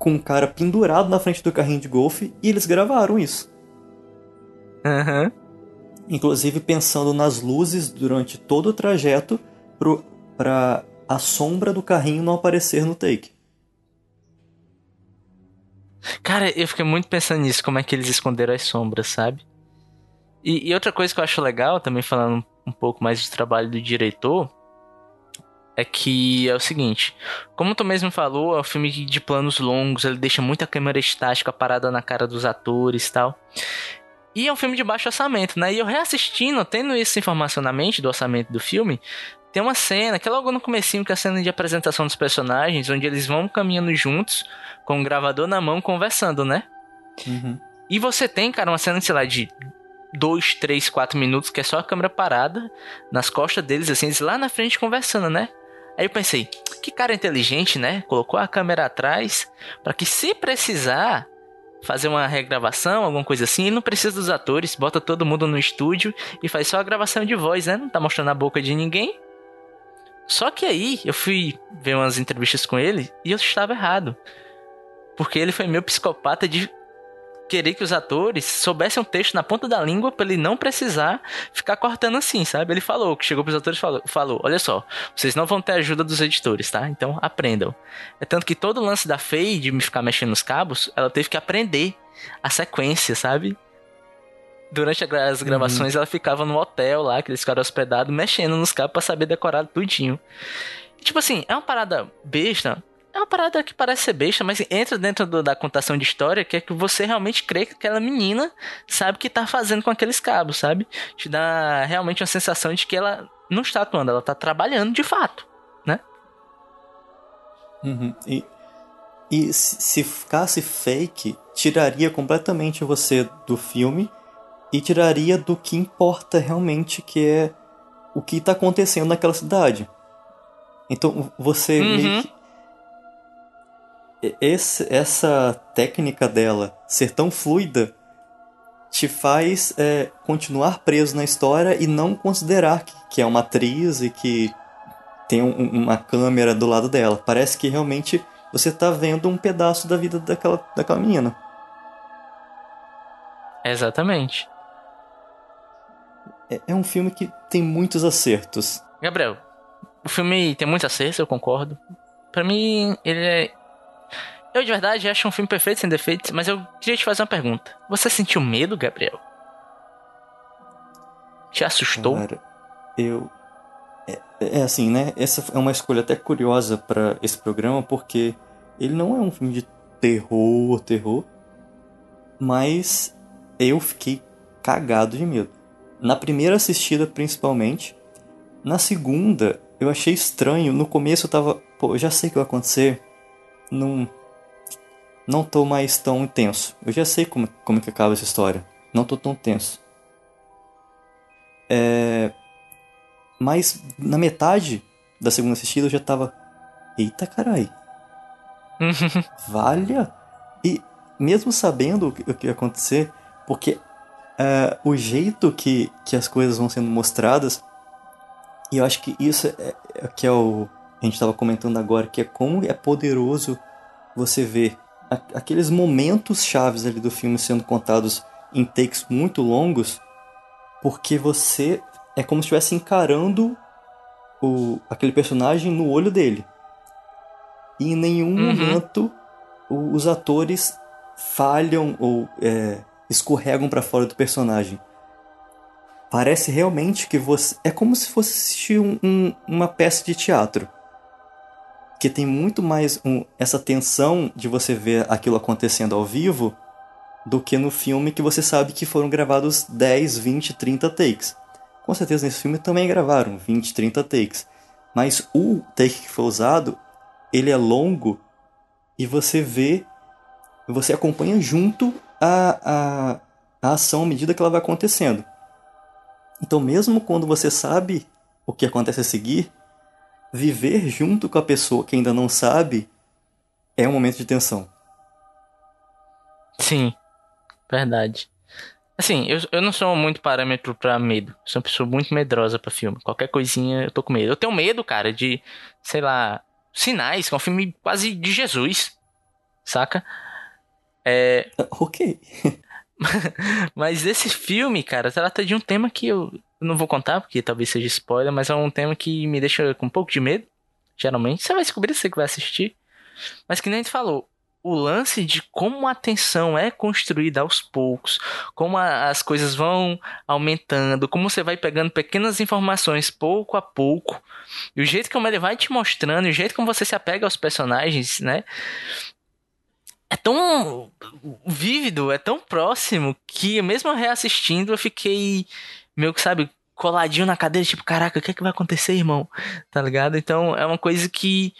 com 0.00 0.14
um 0.14 0.18
cara 0.18 0.48
pendurado 0.48 1.08
na 1.08 1.20
frente 1.20 1.44
do 1.44 1.52
carrinho 1.52 1.80
de 1.80 1.86
golfe 1.86 2.34
e 2.42 2.48
eles 2.48 2.66
gravaram 2.66 3.20
isso. 3.20 3.52
Uhum. 4.84 5.41
Inclusive 6.08 6.60
pensando 6.60 7.12
nas 7.14 7.40
luzes 7.40 7.88
durante 7.88 8.38
todo 8.38 8.70
o 8.70 8.72
trajeto 8.72 9.38
para 10.36 10.84
a 11.08 11.18
sombra 11.18 11.72
do 11.72 11.82
carrinho 11.82 12.22
não 12.22 12.34
aparecer 12.34 12.84
no 12.84 12.94
take. 12.94 13.30
Cara, 16.22 16.50
eu 16.58 16.66
fiquei 16.66 16.84
muito 16.84 17.08
pensando 17.08 17.42
nisso, 17.42 17.62
como 17.62 17.78
é 17.78 17.82
que 17.82 17.94
eles 17.94 18.08
esconderam 18.08 18.54
as 18.54 18.62
sombras, 18.62 19.06
sabe? 19.06 19.46
E, 20.42 20.68
e 20.68 20.74
outra 20.74 20.90
coisa 20.90 21.14
que 21.14 21.20
eu 21.20 21.24
acho 21.24 21.40
legal, 21.40 21.80
também 21.80 22.02
falando 22.02 22.44
um 22.66 22.72
pouco 22.72 23.02
mais 23.02 23.24
do 23.24 23.32
trabalho 23.32 23.70
do 23.70 23.80
diretor, 23.80 24.50
é 25.76 25.84
que 25.84 26.48
é 26.48 26.54
o 26.54 26.60
seguinte, 26.60 27.16
como 27.56 27.74
tu 27.74 27.84
mesmo 27.84 28.10
falou, 28.10 28.56
é 28.56 28.60
um 28.60 28.64
filme 28.64 28.90
de 28.90 29.20
planos 29.20 29.58
longos, 29.58 30.04
ele 30.04 30.18
deixa 30.18 30.42
muita 30.42 30.66
câmera 30.66 30.98
estática 30.98 31.52
parada 31.52 31.90
na 31.90 32.02
cara 32.02 32.26
dos 32.26 32.44
atores 32.44 33.06
e 33.06 33.12
tal. 33.12 33.38
E 34.34 34.48
é 34.48 34.52
um 34.52 34.56
filme 34.56 34.76
de 34.76 34.84
baixo 34.84 35.08
orçamento, 35.08 35.58
né? 35.58 35.72
E 35.72 35.78
eu 35.78 35.86
reassistindo, 35.86 36.64
tendo 36.64 36.94
essa 36.94 37.18
informação 37.18 37.62
na 37.62 37.72
mente 37.72 38.00
do 38.00 38.08
orçamento 38.08 38.52
do 38.52 38.58
filme, 38.58 39.00
tem 39.52 39.62
uma 39.62 39.74
cena, 39.74 40.18
que 40.18 40.26
é 40.26 40.30
logo 40.30 40.50
no 40.50 40.60
comecinho, 40.60 41.04
que 41.04 41.12
é 41.12 41.14
a 41.14 41.16
cena 41.16 41.42
de 41.42 41.48
apresentação 41.48 42.06
dos 42.06 42.16
personagens, 42.16 42.88
onde 42.88 43.06
eles 43.06 43.26
vão 43.26 43.46
caminhando 43.46 43.94
juntos, 43.94 44.44
com 44.84 45.00
o 45.00 45.04
gravador 45.04 45.46
na 45.46 45.60
mão, 45.60 45.80
conversando, 45.80 46.44
né? 46.44 46.62
Uhum. 47.26 47.60
E 47.90 47.98
você 47.98 48.26
tem, 48.26 48.50
cara, 48.50 48.70
uma 48.70 48.78
cena, 48.78 49.00
sei 49.00 49.14
lá, 49.14 49.24
de 49.24 49.50
dois, 50.14 50.54
três, 50.54 50.88
quatro 50.88 51.18
minutos, 51.18 51.50
que 51.50 51.60
é 51.60 51.62
só 51.62 51.78
a 51.78 51.84
câmera 51.84 52.08
parada, 52.08 52.70
nas 53.10 53.28
costas 53.28 53.62
deles, 53.62 53.90
assim, 53.90 54.06
eles 54.06 54.20
lá 54.20 54.38
na 54.38 54.48
frente 54.48 54.78
conversando, 54.78 55.28
né? 55.28 55.48
Aí 55.98 56.06
eu 56.06 56.10
pensei, 56.10 56.48
que 56.82 56.90
cara 56.90 57.14
inteligente, 57.14 57.78
né? 57.78 58.02
Colocou 58.08 58.40
a 58.40 58.48
câmera 58.48 58.86
atrás, 58.86 59.50
para 59.84 59.92
que 59.92 60.06
se 60.06 60.34
precisar 60.34 61.26
fazer 61.82 62.08
uma 62.08 62.26
regravação, 62.26 63.04
alguma 63.04 63.24
coisa 63.24 63.44
assim, 63.44 63.66
ele 63.66 63.74
não 63.74 63.82
precisa 63.82 64.14
dos 64.14 64.30
atores, 64.30 64.76
bota 64.76 65.00
todo 65.00 65.26
mundo 65.26 65.46
no 65.46 65.58
estúdio 65.58 66.14
e 66.42 66.48
faz 66.48 66.68
só 66.68 66.78
a 66.78 66.82
gravação 66.82 67.24
de 67.24 67.34
voz, 67.34 67.66
né? 67.66 67.76
Não 67.76 67.88
tá 67.88 67.98
mostrando 67.98 68.30
a 68.30 68.34
boca 68.34 68.62
de 68.62 68.74
ninguém. 68.74 69.18
Só 70.26 70.50
que 70.50 70.64
aí 70.64 71.00
eu 71.04 71.12
fui 71.12 71.58
ver 71.80 71.96
umas 71.96 72.18
entrevistas 72.18 72.64
com 72.64 72.78
ele 72.78 73.10
e 73.24 73.32
eu 73.32 73.36
estava 73.36 73.72
errado. 73.72 74.16
Porque 75.16 75.38
ele 75.38 75.52
foi 75.52 75.66
meio 75.66 75.82
psicopata 75.82 76.48
de 76.48 76.70
querer 77.52 77.74
que 77.74 77.84
os 77.84 77.92
atores 77.92 78.46
soubessem 78.46 78.98
um 78.98 79.04
texto 79.04 79.34
na 79.34 79.42
ponta 79.42 79.68
da 79.68 79.78
língua 79.82 80.10
para 80.10 80.24
ele 80.24 80.38
não 80.38 80.56
precisar 80.56 81.20
ficar 81.52 81.76
cortando 81.76 82.16
assim, 82.16 82.46
sabe? 82.46 82.72
Ele 82.72 82.80
falou, 82.80 83.14
que 83.14 83.26
chegou 83.26 83.44
pros 83.44 83.54
atores 83.54 83.76
e 83.76 83.80
falou, 83.80 84.02
falou, 84.06 84.40
olha 84.42 84.58
só, 84.58 84.82
vocês 85.14 85.34
não 85.34 85.44
vão 85.44 85.60
ter 85.60 85.72
ajuda 85.72 86.02
dos 86.02 86.18
editores, 86.22 86.70
tá? 86.70 86.88
Então 86.88 87.18
aprendam. 87.20 87.74
É 88.18 88.24
tanto 88.24 88.46
que 88.46 88.54
todo 88.54 88.80
o 88.80 88.82
lance 88.82 89.06
da 89.06 89.18
Faye 89.18 89.58
de 89.58 89.70
me 89.70 89.82
ficar 89.82 90.00
mexendo 90.00 90.30
nos 90.30 90.40
cabos, 90.42 90.90
ela 90.96 91.10
teve 91.10 91.28
que 91.28 91.36
aprender 91.36 91.94
a 92.42 92.48
sequência, 92.48 93.14
sabe? 93.14 93.54
Durante 94.70 95.04
as 95.04 95.40
uhum. 95.42 95.46
gravações 95.46 95.94
uhum. 95.94 95.98
ela 95.98 96.06
ficava 96.06 96.46
no 96.46 96.56
hotel 96.56 97.02
lá, 97.02 97.20
que 97.20 97.30
eles 97.30 97.40
ficaram 97.40 97.60
hospedados, 97.60 98.14
mexendo 98.14 98.56
nos 98.56 98.72
cabos 98.72 98.92
para 98.94 99.02
saber 99.02 99.26
decorar 99.26 99.66
tudinho. 99.66 100.18
E, 100.98 101.04
tipo 101.04 101.18
assim, 101.18 101.44
é 101.46 101.52
uma 101.52 101.60
parada 101.60 102.10
besta, 102.24 102.82
uma 103.22 103.26
parada 103.26 103.62
que 103.62 103.72
parece 103.72 104.02
ser 104.02 104.12
besta, 104.12 104.44
mas 104.44 104.60
entra 104.70 104.98
dentro 104.98 105.26
do, 105.26 105.42
da 105.42 105.54
contação 105.54 105.96
de 105.96 106.02
história, 106.02 106.44
que 106.44 106.56
é 106.56 106.60
que 106.60 106.72
você 106.72 107.06
realmente 107.06 107.44
crê 107.44 107.64
que 107.64 107.72
aquela 107.72 108.00
menina 108.00 108.50
sabe 108.86 109.16
o 109.16 109.18
que 109.18 109.30
tá 109.30 109.46
fazendo 109.46 109.82
com 109.82 109.90
aqueles 109.90 110.20
cabos, 110.20 110.58
sabe? 110.58 110.86
Te 111.16 111.28
dá 111.28 111.84
realmente 111.84 112.22
uma 112.22 112.26
sensação 112.26 112.74
de 112.74 112.86
que 112.86 112.96
ela 112.96 113.28
não 113.48 113.62
está 113.62 113.82
atuando, 113.82 114.10
ela 114.10 114.22
tá 114.22 114.34
trabalhando 114.34 114.92
de 114.92 115.02
fato, 115.02 115.46
né? 115.86 116.00
Uhum. 117.84 118.14
E, 118.26 118.44
e 119.30 119.52
se 119.52 120.02
ficasse 120.02 120.60
fake, 120.60 121.36
tiraria 121.54 122.10
completamente 122.10 122.84
você 122.84 123.28
do 123.46 123.56
filme 123.56 124.10
e 124.72 124.80
tiraria 124.80 125.38
do 125.38 125.56
que 125.56 125.76
importa 125.76 126.38
realmente, 126.38 127.02
que 127.02 127.24
é 127.24 127.54
o 128.14 128.20
que 128.20 128.38
está 128.38 128.52
acontecendo 128.52 129.08
naquela 129.08 129.34
cidade. 129.34 129.88
Então 130.90 131.32
você 131.38 131.80
uhum. 131.80 131.96
meio 131.96 132.22
que 132.22 132.41
esse, 134.40 134.86
essa 134.92 135.60
técnica 135.74 136.28
dela 136.28 136.76
ser 136.86 137.10
tão 137.10 137.30
fluida 137.30 137.94
te 138.90 139.08
faz 139.08 139.72
é, 139.78 140.10
continuar 140.24 140.80
preso 140.80 141.16
na 141.16 141.24
história 141.24 141.82
e 141.82 141.86
não 141.86 142.14
considerar 142.14 142.84
que, 142.84 142.92
que 143.10 143.22
é 143.22 143.26
uma 143.26 143.40
atriz 143.40 144.02
e 144.02 144.10
que 144.10 144.54
tem 145.28 145.42
um, 145.42 145.70
uma 145.70 145.96
câmera 145.96 146.54
do 146.54 146.66
lado 146.66 146.90
dela. 146.90 147.16
Parece 147.16 147.56
que 147.56 147.68
realmente 147.68 148.22
você 148.52 148.68
está 148.68 148.90
vendo 148.90 149.28
um 149.28 149.36
pedaço 149.36 149.88
da 149.88 149.96
vida 149.96 150.18
daquela, 150.18 150.62
daquela 150.76 151.00
menina. 151.00 151.34
Exatamente. 153.64 154.46
É, 156.50 156.60
é 156.68 156.74
um 156.74 156.84
filme 156.84 157.10
que 157.10 157.32
tem 157.48 157.62
muitos 157.62 158.04
acertos. 158.04 158.84
Gabriel, 159.00 159.38
o 160.04 160.08
filme 160.08 160.54
tem 160.54 160.68
muitos 160.68 160.84
acertos, 160.84 161.18
eu 161.18 161.26
concordo. 161.26 161.78
Para 162.30 162.44
mim, 162.44 162.96
ele 163.04 163.24
é 163.24 163.61
eu 164.54 164.62
de 164.62 164.70
verdade 164.70 165.08
acho 165.08 165.26
um 165.26 165.30
filme 165.30 165.48
perfeito 165.48 165.80
sem 165.80 165.88
defeitos, 165.88 166.30
mas 166.30 166.48
eu 166.48 166.64
queria 166.80 166.96
te 166.96 167.04
fazer 167.04 167.22
uma 167.22 167.26
pergunta. 167.28 167.74
Você 167.88 168.10
sentiu 168.10 168.40
medo, 168.40 168.76
Gabriel? 168.76 169.18
Te 171.50 171.64
assustou? 171.64 172.16
Cara, 172.16 172.42
eu. 172.96 173.30
É, 174.08 174.58
é 174.58 174.62
assim, 174.62 174.90
né? 174.90 175.12
Essa 175.16 175.44
é 175.54 175.58
uma 175.58 175.70
escolha 175.70 176.00
até 176.00 176.16
curiosa 176.16 176.76
para 176.76 177.16
esse 177.22 177.38
programa, 177.38 177.82
porque 177.82 178.34
ele 178.78 178.94
não 178.94 179.16
é 179.16 179.20
um 179.20 179.30
filme 179.30 179.52
de 179.52 179.66
terror, 180.00 180.80
terror, 180.80 181.24
mas 182.38 183.16
eu 183.58 183.78
fiquei 183.78 184.22
cagado 184.62 185.16
de 185.16 185.24
medo. 185.24 185.50
Na 186.00 186.16
primeira 186.16 186.56
assistida, 186.56 187.06
principalmente. 187.06 187.96
Na 188.64 188.78
segunda, 188.78 189.60
eu 189.78 189.88
achei 189.88 190.12
estranho. 190.12 190.72
No 190.72 190.86
começo 190.86 191.26
eu 191.26 191.30
tava. 191.30 191.54
Pô, 191.78 191.94
eu 191.94 191.98
já 191.98 192.10
sei 192.10 192.28
o 192.28 192.30
que 192.32 192.38
vai 192.38 192.44
acontecer. 192.44 193.00
Não. 193.70 194.08
Não 195.32 195.42
tô 195.42 195.64
mais 195.64 195.96
tão 195.96 196.24
intenso. 196.24 196.76
Eu 196.84 196.92
já 196.92 197.06
sei 197.06 197.24
como, 197.24 197.48
como 197.64 197.80
que 197.80 197.88
acaba 197.88 198.12
essa 198.12 198.22
história. 198.22 198.62
Não 198.92 199.02
tô 199.02 199.16
tão 199.16 199.34
tenso. 199.34 199.80
É. 201.70 202.30
Mas 203.40 203.82
na 203.98 204.18
metade 204.18 204.84
da 205.18 205.30
segunda 205.30 205.54
assistida 205.54 205.86
eu 205.86 205.90
já 205.90 205.98
tava. 205.98 206.34
Eita 206.98 207.26
carai. 207.26 207.72
Valha! 209.48 210.12
E 210.62 210.82
mesmo 211.18 211.50
sabendo 211.50 212.08
o 212.08 212.12
que 212.12 212.46
ia 212.46 212.52
acontecer, 212.52 213.10
porque 213.46 213.80
é, 214.38 214.78
o 214.84 214.94
jeito 214.94 215.50
que, 215.50 215.90
que 216.04 216.14
as 216.14 216.28
coisas 216.28 216.58
vão 216.58 216.68
sendo 216.68 216.90
mostradas, 216.90 217.64
e 218.70 218.76
eu 218.76 218.84
acho 218.84 219.00
que 219.00 219.16
isso 219.18 219.46
é, 219.46 219.74
é 219.94 220.08
que 220.08 220.26
é 220.26 220.30
o. 220.30 220.68
A 221.00 221.06
gente 221.06 221.14
estava 221.14 221.32
comentando 221.32 221.78
agora, 221.78 222.06
que 222.06 222.20
é 222.20 222.24
como 222.24 222.62
é 222.66 222.74
poderoso 222.74 223.58
você 224.14 224.44
ver 224.44 224.76
aqueles 225.34 225.70
momentos 225.70 226.44
chaves 226.44 226.86
ali 226.86 227.00
do 227.00 227.10
filme 227.10 227.38
sendo 227.38 227.64
contados 227.64 228.24
em 228.54 228.64
takes 228.64 229.06
muito 229.08 229.42
longos, 229.42 230.00
porque 230.80 231.18
você 231.18 231.82
é 232.16 232.22
como 232.22 232.42
se 232.42 232.46
estivesse 232.46 232.74
encarando 232.74 233.56
o, 234.42 234.78
aquele 234.90 235.12
personagem 235.12 235.72
no 235.72 235.88
olho 235.88 236.10
dele. 236.10 236.44
E 237.80 237.92
em 237.92 237.96
nenhum 237.96 238.36
uhum. 238.36 238.54
momento 238.54 239.10
os 239.70 240.06
atores 240.06 240.76
falham 241.16 241.96
ou 241.98 242.28
é, 242.40 242.78
escorregam 243.08 243.68
para 243.68 243.80
fora 243.80 244.06
do 244.06 244.14
personagem. 244.14 244.78
Parece 246.10 246.50
realmente 246.50 247.06
que 247.06 247.18
você. 247.18 247.56
É 247.64 247.70
como 247.70 247.96
se 247.96 248.08
fosse 248.08 248.30
assistir 248.32 248.78
um, 248.78 248.98
um, 249.02 249.34
uma 249.48 249.66
peça 249.66 250.04
de 250.04 250.14
teatro. 250.14 250.68
Que 252.02 252.10
tem 252.10 252.26
muito 252.26 252.64
mais 252.64 253.00
um, 253.04 253.24
essa 253.38 253.60
tensão 253.60 254.32
de 254.34 254.48
você 254.48 254.74
ver 254.74 255.06
aquilo 255.08 255.36
acontecendo 255.36 255.94
ao 255.94 256.04
vivo 256.04 256.52
do 257.24 257.40
que 257.40 257.56
no 257.56 257.70
filme 257.70 258.10
que 258.10 258.20
você 258.20 258.42
sabe 258.42 258.72
que 258.72 258.84
foram 258.84 259.08
gravados 259.08 259.62
10, 259.68 260.18
20, 260.18 260.54
30 260.54 260.90
takes. 260.90 261.36
Com 261.86 261.94
certeza 261.94 262.26
nesse 262.26 262.40
filme 262.40 262.58
também 262.58 262.88
gravaram 262.88 263.38
20, 263.38 263.72
30 263.72 264.02
takes. 264.02 264.48
Mas 264.92 265.28
o 265.32 265.60
take 265.76 265.94
que 266.00 266.08
foi 266.08 266.24
usado, 266.24 266.76
ele 267.32 267.52
é 267.52 267.56
longo 267.56 268.18
e 268.98 269.06
você 269.06 269.40
vê 269.40 269.86
você 270.66 270.92
acompanha 270.92 271.40
junto 271.40 271.94
a, 272.20 272.58
a, 272.64 273.20
a 273.62 273.74
ação 273.74 274.02
à 274.02 274.06
medida 274.06 274.34
que 274.34 274.42
ela 274.42 274.50
vai 274.50 274.60
acontecendo. 274.60 275.24
Então, 276.42 276.58
mesmo 276.58 277.00
quando 277.00 277.28
você 277.28 277.48
sabe 277.48 278.04
o 278.44 278.52
que 278.52 278.66
acontece 278.66 279.00
a 279.00 279.04
seguir, 279.04 279.52
viver 280.32 280.88
junto 280.88 281.28
com 281.28 281.38
a 281.38 281.42
pessoa 281.42 281.84
que 281.84 281.94
ainda 281.94 282.12
não 282.12 282.28
sabe 282.28 282.88
é 283.76 283.86
um 283.86 283.92
momento 283.92 284.16
de 284.18 284.24
tensão. 284.24 284.68
Sim, 286.58 286.92
verdade. 287.70 288.30
Assim, 288.96 289.26
eu, 289.26 289.38
eu 289.50 289.60
não 289.60 289.72
sou 289.72 289.96
muito 289.96 290.20
parâmetro 290.20 290.74
para 290.74 290.98
medo. 290.98 291.34
Sou 291.44 291.58
uma 291.58 291.64
pessoa 291.64 291.88
muito 291.88 292.14
medrosa 292.14 292.58
para 292.58 292.70
filme. 292.70 293.00
Qualquer 293.02 293.28
coisinha 293.28 293.84
eu 293.84 293.90
tô 293.90 294.02
com 294.02 294.12
medo. 294.12 294.30
Eu 294.30 294.36
tenho 294.36 294.52
medo, 294.52 294.84
cara, 294.84 295.12
de, 295.12 295.42
sei 295.82 296.00
lá, 296.00 296.42
sinais, 296.72 297.28
que 297.28 297.34
é 297.34 297.36
um 297.36 297.40
filme 297.40 297.74
quase 297.82 298.14
de 298.14 298.30
Jesus. 298.30 298.96
Saca? 299.64 300.04
É. 301.04 301.50
Ok. 301.70 302.20
mas 303.74 304.06
esse 304.06 304.28
filme, 304.28 304.82
cara, 304.82 305.10
trata 305.10 305.44
de 305.44 305.54
um 305.54 305.60
tema 305.60 305.90
que 305.90 306.06
eu 306.06 306.32
não 306.62 306.76
vou 306.76 306.88
contar, 306.88 307.20
porque 307.20 307.42
talvez 307.42 307.68
seja 307.70 307.86
spoiler, 307.86 308.32
mas 308.32 308.50
é 308.50 308.54
um 308.54 308.70
tema 308.70 308.94
que 308.94 309.26
me 309.26 309.40
deixa 309.40 309.74
com 309.74 309.86
um 309.86 309.90
pouco 309.90 310.10
de 310.10 310.20
medo. 310.20 310.46
Geralmente. 310.96 311.42
Você 311.42 311.52
vai 311.52 311.62
descobrir 311.62 311.94
você 311.94 312.08
que 312.08 312.16
vai 312.16 312.24
assistir. 312.24 312.76
Mas 313.48 313.60
que 313.60 313.68
nem 313.68 313.80
a 313.80 313.82
gente 313.82 313.90
falou, 313.90 314.28
o 314.62 314.74
lance 314.74 315.24
de 315.24 315.42
como 315.42 315.88
a 315.88 315.94
tensão 315.94 316.56
é 316.56 316.70
construída 316.70 317.40
aos 317.40 317.60
poucos, 317.60 318.18
como 318.54 318.78
a, 318.78 319.08
as 319.08 319.22
coisas 319.22 319.54
vão 319.54 319.98
aumentando, 320.26 321.08
como 321.08 321.28
você 321.28 321.42
vai 321.42 321.56
pegando 321.56 321.90
pequenas 321.90 322.40
informações 322.40 323.10
pouco 323.10 323.56
a 323.56 323.62
pouco, 323.62 324.22
e 324.74 324.80
o 324.80 324.84
jeito 324.84 325.10
como 325.10 325.26
ele 325.26 325.38
vai 325.38 325.56
te 325.56 325.72
mostrando, 325.72 326.26
e 326.26 326.30
o 326.30 326.32
jeito 326.32 326.54
como 326.54 326.72
você 326.72 326.84
se 326.84 326.94
apega 326.94 327.26
aos 327.26 327.36
personagens, 327.36 328.20
né? 328.20 328.44
é 330.12 330.16
tão 330.16 330.92
vívido, 331.46 332.12
é 332.12 332.18
tão 332.18 332.38
próximo 332.38 333.16
que 333.26 333.62
mesmo 333.62 333.94
reassistindo 333.94 334.74
eu 334.74 334.76
fiquei 334.76 335.46
meio 335.96 336.12
que, 336.12 336.20
sabe, 336.20 336.50
coladinho 336.74 337.26
na 337.26 337.36
cadeira, 337.36 337.66
tipo, 337.66 337.84
caraca, 337.84 338.18
o 338.18 338.22
que 338.22 338.30
é 338.30 338.34
que 338.34 338.42
vai 338.42 338.50
acontecer, 338.50 338.94
irmão? 338.94 339.28
Tá 339.70 339.80
ligado? 339.80 340.16
Então 340.16 340.56
é 340.56 340.64
uma 340.66 340.78
coisa 340.78 341.08
que 341.08 341.52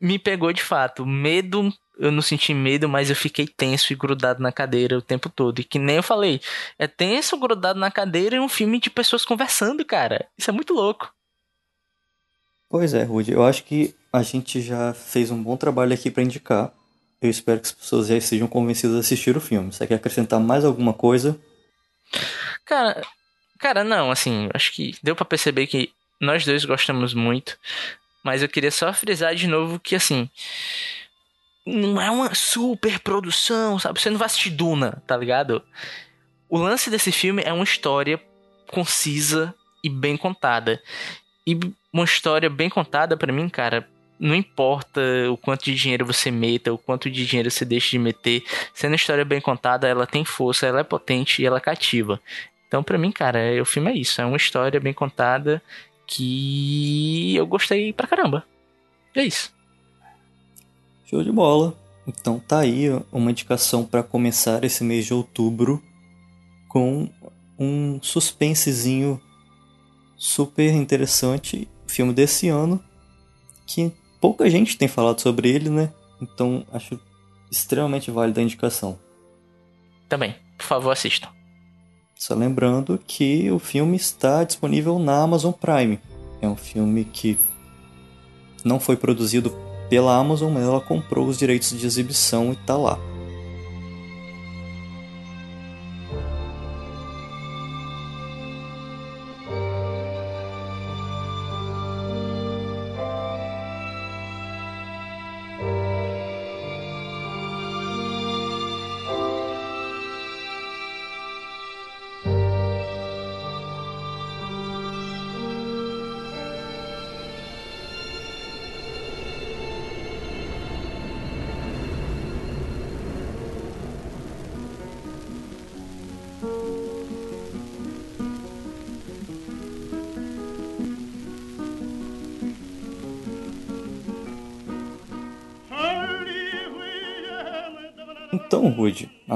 me 0.00 0.18
pegou 0.18 0.52
de 0.52 0.62
fato. 0.62 1.06
Medo, 1.06 1.72
eu 1.98 2.10
não 2.10 2.22
senti 2.22 2.52
medo, 2.52 2.88
mas 2.88 3.10
eu 3.10 3.16
fiquei 3.16 3.46
tenso 3.46 3.92
e 3.92 3.96
grudado 3.96 4.42
na 4.42 4.52
cadeira 4.52 4.98
o 4.98 5.02
tempo 5.02 5.28
todo. 5.28 5.60
E 5.60 5.64
que 5.64 5.78
nem 5.78 5.96
eu 5.96 6.02
falei, 6.02 6.40
é 6.78 6.86
tenso, 6.86 7.38
grudado 7.38 7.78
na 7.78 7.90
cadeira 7.90 8.36
e 8.36 8.40
um 8.40 8.48
filme 8.48 8.80
de 8.80 8.90
pessoas 8.90 9.24
conversando, 9.24 9.84
cara. 9.84 10.26
Isso 10.36 10.50
é 10.50 10.52
muito 10.52 10.74
louco. 10.74 11.12
Pois 12.68 12.94
é, 12.94 13.02
Rudy, 13.02 13.32
eu 13.32 13.44
acho 13.44 13.64
que 13.64 13.94
a 14.12 14.22
gente 14.22 14.60
já 14.60 14.94
fez 14.94 15.30
um 15.30 15.42
bom 15.42 15.56
trabalho 15.56 15.92
aqui 15.92 16.10
para 16.10 16.22
indicar 16.22 16.72
eu 17.20 17.28
espero 17.28 17.60
que 17.60 17.66
as 17.66 17.72
pessoas 17.72 18.06
já 18.06 18.16
estejam 18.16 18.48
convencidas 18.48 18.96
a 18.96 19.00
assistir 19.00 19.36
o 19.36 19.40
filme. 19.40 19.72
Você 19.72 19.86
quer 19.86 19.96
acrescentar 19.96 20.40
mais 20.40 20.64
alguma 20.64 20.94
coisa? 20.94 21.38
Cara, 22.64 23.02
cara, 23.60 23.84
não, 23.84 24.10
assim, 24.10 24.48
acho 24.54 24.72
que 24.72 24.94
deu 25.02 25.14
para 25.14 25.24
perceber 25.24 25.66
que 25.66 25.92
nós 26.20 26.44
dois 26.44 26.64
gostamos 26.64 27.14
muito, 27.14 27.56
mas 28.22 28.42
eu 28.42 28.48
queria 28.48 28.70
só 28.70 28.92
frisar 28.92 29.34
de 29.34 29.46
novo 29.46 29.78
que 29.78 29.94
assim, 29.94 30.28
não 31.64 32.00
é 32.00 32.10
uma 32.10 32.34
super 32.34 32.98
produção, 33.00 33.78
sabe? 33.78 34.00
Você 34.00 34.10
não 34.10 34.18
vai 34.18 34.26
assistir 34.26 34.50
Duna, 34.50 35.02
tá 35.06 35.16
ligado? 35.16 35.62
O 36.48 36.58
lance 36.58 36.90
desse 36.90 37.12
filme 37.12 37.42
é 37.44 37.52
uma 37.52 37.64
história 37.64 38.20
concisa 38.66 39.54
e 39.82 39.88
bem 39.88 40.16
contada. 40.16 40.82
E 41.46 41.58
uma 41.92 42.04
história 42.04 42.48
bem 42.48 42.68
contada 42.68 43.16
para 43.16 43.32
mim, 43.32 43.48
cara, 43.48 43.88
não 44.18 44.34
importa 44.34 45.00
o 45.30 45.36
quanto 45.36 45.64
de 45.64 45.74
dinheiro 45.74 46.04
você 46.04 46.30
meta, 46.30 46.72
o 46.72 46.78
quanto 46.78 47.10
de 47.10 47.26
dinheiro 47.26 47.50
você 47.50 47.64
deixa 47.64 47.90
de 47.90 47.98
meter, 47.98 48.44
sendo 48.74 48.92
a 48.92 48.96
história 48.96 49.24
bem 49.24 49.40
contada, 49.40 49.88
ela 49.88 50.06
tem 50.06 50.24
força, 50.24 50.66
ela 50.66 50.80
é 50.80 50.84
potente 50.84 51.40
e 51.40 51.46
ela 51.46 51.60
cativa. 51.60 52.20
Então, 52.70 52.84
para 52.84 52.96
mim, 52.96 53.10
cara, 53.10 53.40
o 53.60 53.64
filme 53.64 53.90
é 53.90 53.96
isso, 53.96 54.20
é 54.20 54.24
uma 54.24 54.36
história 54.36 54.78
bem 54.78 54.94
contada 54.94 55.60
que 56.06 57.34
eu 57.34 57.44
gostei 57.44 57.92
pra 57.92 58.06
caramba. 58.06 58.46
É 59.12 59.24
isso. 59.24 59.52
Show 61.04 61.24
de 61.24 61.32
bola. 61.32 61.76
Então 62.06 62.38
tá 62.38 62.60
aí 62.60 62.86
uma 63.10 63.32
indicação 63.32 63.84
para 63.84 64.04
começar 64.04 64.62
esse 64.62 64.84
mês 64.84 65.04
de 65.04 65.12
outubro 65.12 65.82
com 66.68 67.10
um 67.58 68.00
suspensezinho 68.00 69.20
super 70.16 70.72
interessante, 70.72 71.68
filme 71.88 72.12
desse 72.12 72.48
ano 72.48 72.80
que 73.66 73.90
pouca 74.20 74.48
gente 74.48 74.78
tem 74.78 74.86
falado 74.86 75.20
sobre 75.20 75.50
ele, 75.50 75.70
né? 75.70 75.92
Então 76.22 76.64
acho 76.72 77.00
extremamente 77.50 78.12
válida 78.12 78.40
a 78.40 78.44
indicação. 78.44 78.96
Também, 80.08 80.36
por 80.56 80.66
favor, 80.66 80.92
assistam. 80.92 81.39
Só 82.20 82.34
lembrando 82.34 83.00
que 83.06 83.50
o 83.50 83.58
filme 83.58 83.96
está 83.96 84.44
disponível 84.44 84.98
na 84.98 85.22
Amazon 85.22 85.52
Prime. 85.52 85.98
É 86.42 86.46
um 86.46 86.54
filme 86.54 87.02
que 87.02 87.38
não 88.62 88.78
foi 88.78 88.94
produzido 88.94 89.50
pela 89.88 90.18
Amazon, 90.18 90.52
mas 90.52 90.64
ela 90.64 90.82
comprou 90.82 91.26
os 91.26 91.38
direitos 91.38 91.70
de 91.70 91.86
exibição 91.86 92.50
e 92.50 92.52
está 92.52 92.76
lá. 92.76 92.98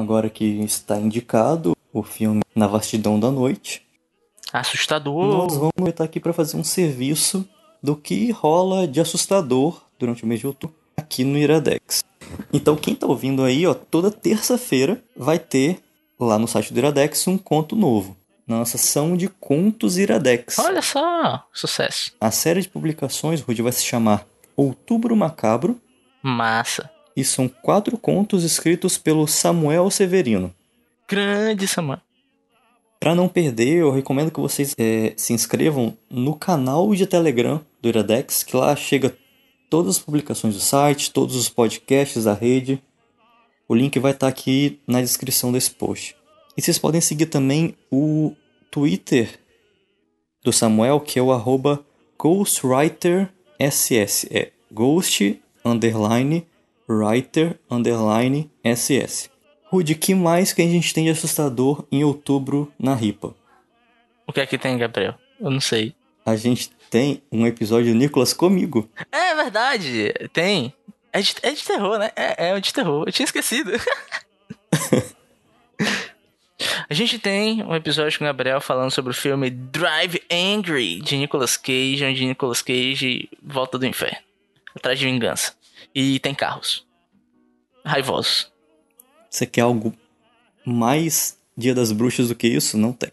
Agora 0.05 0.29
que 0.29 0.45
está 0.45 0.99
indicado, 0.99 1.75
o 1.93 2.03
filme 2.03 2.43
Na 2.55 2.67
Vastidão 2.67 3.19
da 3.19 3.31
Noite. 3.31 3.83
Assustador. 4.53 5.27
Nós 5.27 5.57
vamos 5.57 5.89
estar 5.89 6.05
aqui 6.05 6.21
para 6.21 6.33
fazer 6.33 6.57
um 6.57 6.63
serviço 6.63 7.49
do 7.83 7.97
que 7.97 8.31
rola 8.31 8.87
de 8.87 9.01
assustador 9.01 9.83
durante 9.99 10.23
o 10.23 10.27
mês 10.27 10.41
de 10.41 10.47
outubro 10.47 10.77
aqui 10.97 11.25
no 11.25 11.39
Iradex. 11.39 12.05
Então, 12.53 12.77
quem 12.77 12.95
tá 12.95 13.07
ouvindo 13.07 13.43
aí, 13.43 13.67
ó, 13.67 13.75
toda 13.75 14.11
terça-feira 14.11 15.03
vai 15.17 15.39
ter 15.39 15.81
lá 16.21 16.39
no 16.39 16.47
site 16.47 16.73
do 16.73 16.79
Iradex 16.79 17.27
um 17.27 17.37
conto 17.37 17.75
novo. 17.75 18.17
Na 18.47 18.59
nossa 18.59 18.77
ação 18.77 19.17
de 19.17 19.29
contos 19.29 19.97
Iradex. 19.97 20.59
Olha 20.59 20.83
só, 20.83 21.47
sucesso. 21.53 22.13
A 22.21 22.31
série 22.31 22.61
de 22.61 22.69
publicações, 22.69 23.41
Rudy, 23.41 23.63
vai 23.63 23.73
se 23.73 23.83
chamar 23.83 24.27
Outubro 24.55 25.17
Macabro. 25.17 25.81
Massa. 26.23 26.94
E 27.17 27.25
são 27.25 27.49
quatro 27.49 27.97
contos 27.97 28.45
escritos 28.45 28.99
pelo 28.99 29.27
Samuel 29.27 29.91
Severino. 29.91 30.55
Grande, 31.09 31.67
Samuel. 31.69 32.01
Para 32.99 33.15
não 33.15 33.29
perder, 33.29 33.81
eu 33.81 33.91
recomendo 33.91 34.31
que 34.31 34.41
vocês 34.41 34.75
é, 34.79 35.13
se 35.17 35.33
inscrevam 35.33 35.97
no 36.11 36.35
canal 36.35 36.95
de 36.95 37.07
Telegram 37.07 37.61
do 37.83 37.89
Iradex, 37.89 38.43
que 38.43 38.57
lá 38.57 38.75
chega 38.75 39.17
todas 39.69 39.97
as 39.97 40.03
publicações 40.03 40.55
do 40.55 40.61
site, 40.61 41.13
todos 41.13 41.37
os 41.37 41.49
podcasts 41.49 42.25
da 42.25 42.33
rede. 42.33 42.83
O 43.69 43.75
link 43.75 43.99
vai 43.99 44.13
estar 44.13 44.27
tá 44.27 44.31
aqui 44.31 44.81
na 44.87 45.03
descrição 45.03 45.53
desse 45.53 45.71
post. 45.71 46.17
E 46.57 46.63
vocês 46.63 46.79
podem 46.79 47.01
seguir 47.01 47.27
também 47.27 47.75
o 47.91 48.33
Twitter 48.71 49.41
do 50.43 50.53
Samuel, 50.53 51.01
que 51.01 51.19
é 51.19 51.23
o 51.23 51.33
arroba 51.33 51.85
GhostWriterSS. 52.19 54.27
É 54.31 54.53
Ghost 54.73 55.43
underline 55.65 56.47
Writer 56.89 57.59
underline 57.71 58.51
SS. 58.65 59.31
Rude, 59.65 59.95
que 59.95 60.15
mais 60.15 60.53
que 60.53 60.63
a 60.63 60.67
gente 60.67 60.93
tem 60.95 61.05
de 61.05 61.11
assustador 61.11 61.85
em 61.91 62.05
outubro 62.05 62.73
na 62.79 62.95
RIPA? 62.95 63.35
O 64.27 64.33
que 64.33 64.41
é 64.41 64.47
que 64.47 64.59
tem, 64.59 64.79
Gabriel? 64.79 65.15
Eu 65.41 65.51
não 65.51 65.61
sei. 65.61 65.95
A 66.25 66.37
gente 66.37 66.71
tem 66.91 67.23
um 67.31 67.47
episódio 67.47 67.93
do 67.93 67.99
Nicolas 67.99 68.33
comigo. 68.33 68.89
É 69.11 69.35
verdade, 69.35 70.15
tem. 70.33 70.73
É 71.13 71.21
de, 71.21 71.35
é 71.43 71.51
de 71.53 71.65
terror, 71.65 71.99
né? 71.99 72.11
É, 72.17 72.51
é 72.51 72.61
de 72.61 72.73
terror. 72.73 73.05
Eu 73.07 73.13
tinha 73.13 73.25
esquecido. 73.25 73.73
A 76.89 76.95
gente 76.95 77.19
tem 77.19 77.63
um 77.63 77.75
episódio 77.75 78.19
com 78.19 78.25
o 78.25 78.29
Gabriel 78.29 78.61
falando 78.61 78.91
sobre 78.91 79.11
o 79.11 79.15
filme 79.15 79.51
Drive 79.51 80.23
Angry 80.31 81.01
de 81.01 81.17
Nicolas 81.17 81.57
Cage, 81.57 82.05
onde 82.05 82.27
Nicolas 82.27 82.63
Cage 82.63 83.29
volta 83.43 83.79
do 83.79 83.87
inferno 83.87 84.19
atrás 84.75 84.99
de 84.99 85.05
vingança. 85.05 85.55
E 85.95 86.19
tem 86.19 86.35
carros 86.35 86.85
raivosos. 87.85 88.51
Você 89.31 89.47
quer 89.47 89.61
algo 89.61 89.95
mais 90.65 91.39
Dia 91.57 91.75
das 91.75 91.93
Bruxas 91.93 92.29
do 92.29 92.35
que 92.35 92.49
isso? 92.49 92.77
Não 92.77 92.93
tem. 92.93 93.11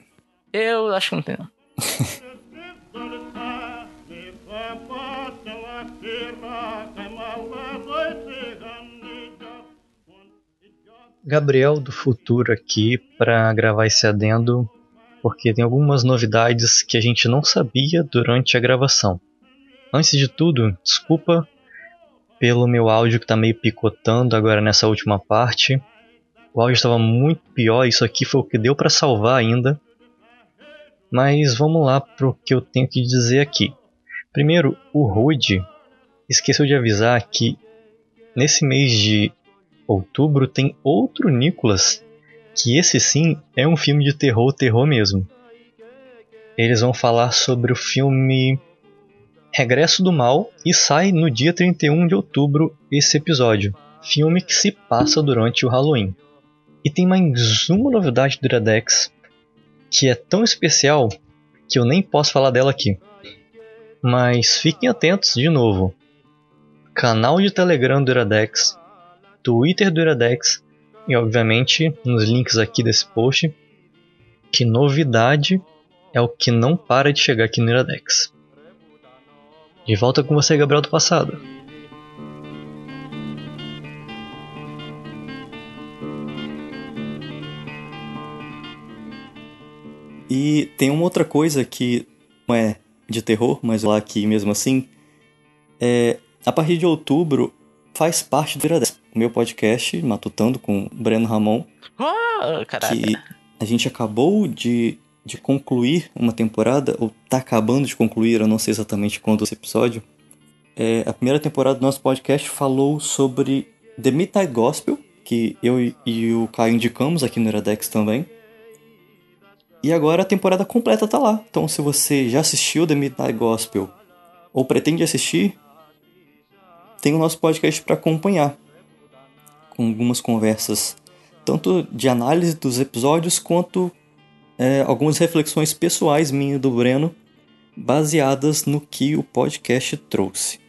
Eu 0.52 0.94
acho 0.94 1.10
que 1.10 1.16
não 1.16 1.22
tem, 1.22 1.38
não. 1.38 1.50
Gabriel 11.24 11.80
do 11.80 11.92
futuro 11.92 12.52
aqui 12.52 12.98
para 13.18 13.54
gravar 13.54 13.86
esse 13.86 14.08
adendo, 14.08 14.68
porque 15.22 15.54
tem 15.54 15.64
algumas 15.64 16.04
novidades 16.04 16.82
que 16.82 16.98
a 16.98 17.02
gente 17.02 17.28
não 17.28 17.44
sabia 17.44 18.04
durante 18.04 18.58
a 18.58 18.60
gravação. 18.60 19.22
Antes 19.94 20.18
de 20.18 20.28
tudo, 20.28 20.76
desculpa 20.84 21.48
pelo 22.42 22.68
meu 22.68 22.90
áudio 22.90 23.20
que 23.20 23.26
está 23.26 23.38
meio 23.38 23.54
picotando 23.54 24.36
agora 24.36 24.60
nessa 24.60 24.88
última 24.88 25.20
parte. 25.20 25.80
O 26.52 26.60
áudio 26.60 26.74
estava 26.74 26.98
muito 26.98 27.44
pior, 27.54 27.86
isso 27.86 28.04
aqui 28.04 28.26
foi 28.26 28.42
o 28.42 28.44
que 28.44 28.58
deu 28.58 28.76
para 28.76 28.90
salvar 28.90 29.38
ainda. 29.38 29.80
Mas 31.12 31.56
vamos 31.56 31.86
lá 31.86 32.02
para 32.02 32.28
o 32.28 32.34
que 32.34 32.52
eu 32.52 32.60
tenho 32.60 32.90
que 32.90 33.00
dizer 33.00 33.42
aqui. 33.42 33.72
Primeiro, 34.34 34.76
o 34.92 35.06
Rude 35.06 35.64
esqueceu 36.28 36.66
de 36.66 36.74
avisar 36.74 37.22
que 37.30 37.60
nesse 38.36 38.66
mês 38.66 38.92
de 38.92 39.32
outubro 39.88 40.48
tem 40.48 40.76
outro 40.84 41.30
Nicolas, 41.30 42.04
que 42.56 42.76
esse 42.76 43.00
sim 43.00 43.38
é 43.56 43.68
um 43.68 43.78
filme 43.78 44.04
de 44.04 44.16
terror, 44.16 44.52
terror 44.52 44.88
mesmo. 44.88 45.28
Eles 46.58 46.82
vão 46.82 46.92
falar 46.92 47.34
sobre 47.34 47.72
o 47.72 47.76
filme 47.76 48.60
Regresso 49.54 50.02
do 50.04 50.12
Mal 50.12 50.50
e 50.66 50.74
sai 50.74 51.12
no 51.12 51.30
dia 51.30 51.54
31 51.54 52.08
de 52.08 52.16
outubro 52.16 52.76
esse 52.92 53.18
episódio, 53.18 53.76
filme 54.02 54.42
que 54.42 54.54
se 54.54 54.72
passa 54.72 55.22
durante 55.22 55.66
o 55.66 55.70
Halloween. 55.70 56.16
E 56.84 56.90
tem 56.90 57.06
mais 57.06 57.70
uma 57.70 57.92
novidade 57.92 58.40
do 58.42 58.46
Iradex 58.46 59.12
que 59.90 60.08
é 60.08 60.16
tão 60.16 60.44
especial 60.44 61.10
que 61.68 61.78
eu 61.78 61.86
nem 61.86 62.02
posso 62.02 62.32
falar 62.32 62.50
dela 62.50 62.72
aqui. 62.72 62.98
Mas 64.02 64.58
fiquem 64.58 64.90
atentos 64.90 65.34
de 65.34 65.50
novo. 65.50 65.94
Canal 66.94 67.40
de 67.42 67.52
Telegram 67.52 68.04
do 68.04 68.12
Iradex 68.12 68.80
Twitter 69.44 69.92
do 69.92 70.02
Iradex 70.02 70.64
e, 71.08 71.16
obviamente, 71.16 71.94
nos 72.06 72.24
links 72.26 72.58
aqui 72.58 72.84
desse 72.84 73.06
post, 73.08 73.54
que 74.52 74.64
novidade 74.64 75.62
é 76.14 76.22
o 76.22 76.28
que 76.28 76.52
não 76.52 76.78
para 76.78 77.12
de 77.12 77.20
chegar 77.20 77.46
aqui 77.46 77.60
no 77.62 77.70
Iradex. 77.70 78.32
De 79.86 79.96
volta 79.96 80.24
com 80.24 80.36
você, 80.36 80.56
Gabriel 80.58 80.82
do 80.82 80.90
passado. 80.90 81.40
E 90.30 90.70
tem 90.78 90.90
uma 90.90 91.04
outra 91.04 91.26
coisa 91.26 91.66
que 91.66 92.08
não 92.48 92.56
é 92.56 92.78
de 93.10 93.22
terror, 93.22 93.60
mas 93.62 93.84
lá 93.84 93.98
aqui 93.98 94.26
mesmo 94.26 94.52
assim. 94.52 94.88
É, 95.80 96.18
a 96.46 96.52
partir 96.52 96.78
de 96.78 96.86
outubro 96.86 97.54
faz 97.94 98.22
parte 98.22 98.58
do 98.58 98.66
Iradex 98.66 99.02
o 99.14 99.20
meu 99.20 99.30
podcast, 99.30 100.02
Matutando, 100.02 100.58
com 100.58 100.90
Breno 100.92 101.28
Ramon. 101.28 101.66
Oh, 102.00 102.66
que 102.66 103.18
a 103.60 103.66
gente 103.66 103.88
acabou 103.88 104.48
de, 104.48 104.98
de 105.24 105.38
concluir 105.38 106.10
uma 106.16 106.34
temporada, 106.34 106.96
ou 107.00 107.12
tá 107.30 107.38
acabando 107.38 107.88
de 107.88 107.96
concluir, 107.96 108.42
eu 108.42 108.48
não 108.48 108.58
sei 108.58 108.72
exatamente 108.72 109.20
quando 109.20 109.44
esse 109.44 109.54
episódio. 109.54 110.02
É, 110.76 111.04
a 111.06 111.14
primeira 111.14 111.40
temporada 111.40 111.78
do 111.78 111.82
nosso 111.82 112.02
podcast 112.02 112.50
falou 112.50 113.00
sobre 113.00 113.68
The 114.02 114.12
Midnight 114.12 114.52
Gospel, 114.52 114.98
que 115.24 115.56
eu 115.62 115.80
e 116.06 116.34
o 116.34 116.48
Caio 116.48 116.74
indicamos 116.74 117.24
aqui 117.24 117.40
no 117.40 117.48
Iradex 117.50 117.88
também. 117.88 118.26
E 119.84 119.92
agora 119.92 120.22
a 120.22 120.26
temporada 120.26 120.64
completa 120.64 121.08
tá 121.08 121.18
lá. 121.18 121.42
Então 121.50 121.68
se 121.68 121.82
você 121.82 122.30
já 122.30 122.40
assistiu 122.40 122.88
The 122.88 122.96
Midnight 122.96 123.34
Gospel 123.34 123.90
ou 124.54 124.66
pretende 124.66 125.04
assistir, 125.04 125.58
tem 127.02 127.14
o 127.14 127.18
nosso 127.18 127.40
podcast 127.40 127.82
para 127.82 127.96
acompanhar 127.96 128.56
com 129.76 129.88
algumas 129.88 130.22
conversas, 130.22 130.96
tanto 131.44 131.88
de 131.92 132.08
análise 132.08 132.56
dos 132.56 132.80
episódios 132.80 133.40
quanto 133.40 133.92
é, 134.62 134.84
algumas 134.84 135.18
reflexões 135.18 135.74
pessoais 135.74 136.30
minhas 136.30 136.62
do 136.62 136.70
Breno, 136.70 137.16
baseadas 137.76 138.64
no 138.64 138.80
que 138.80 139.16
o 139.16 139.24
podcast 139.24 139.98
trouxe. 139.98 140.60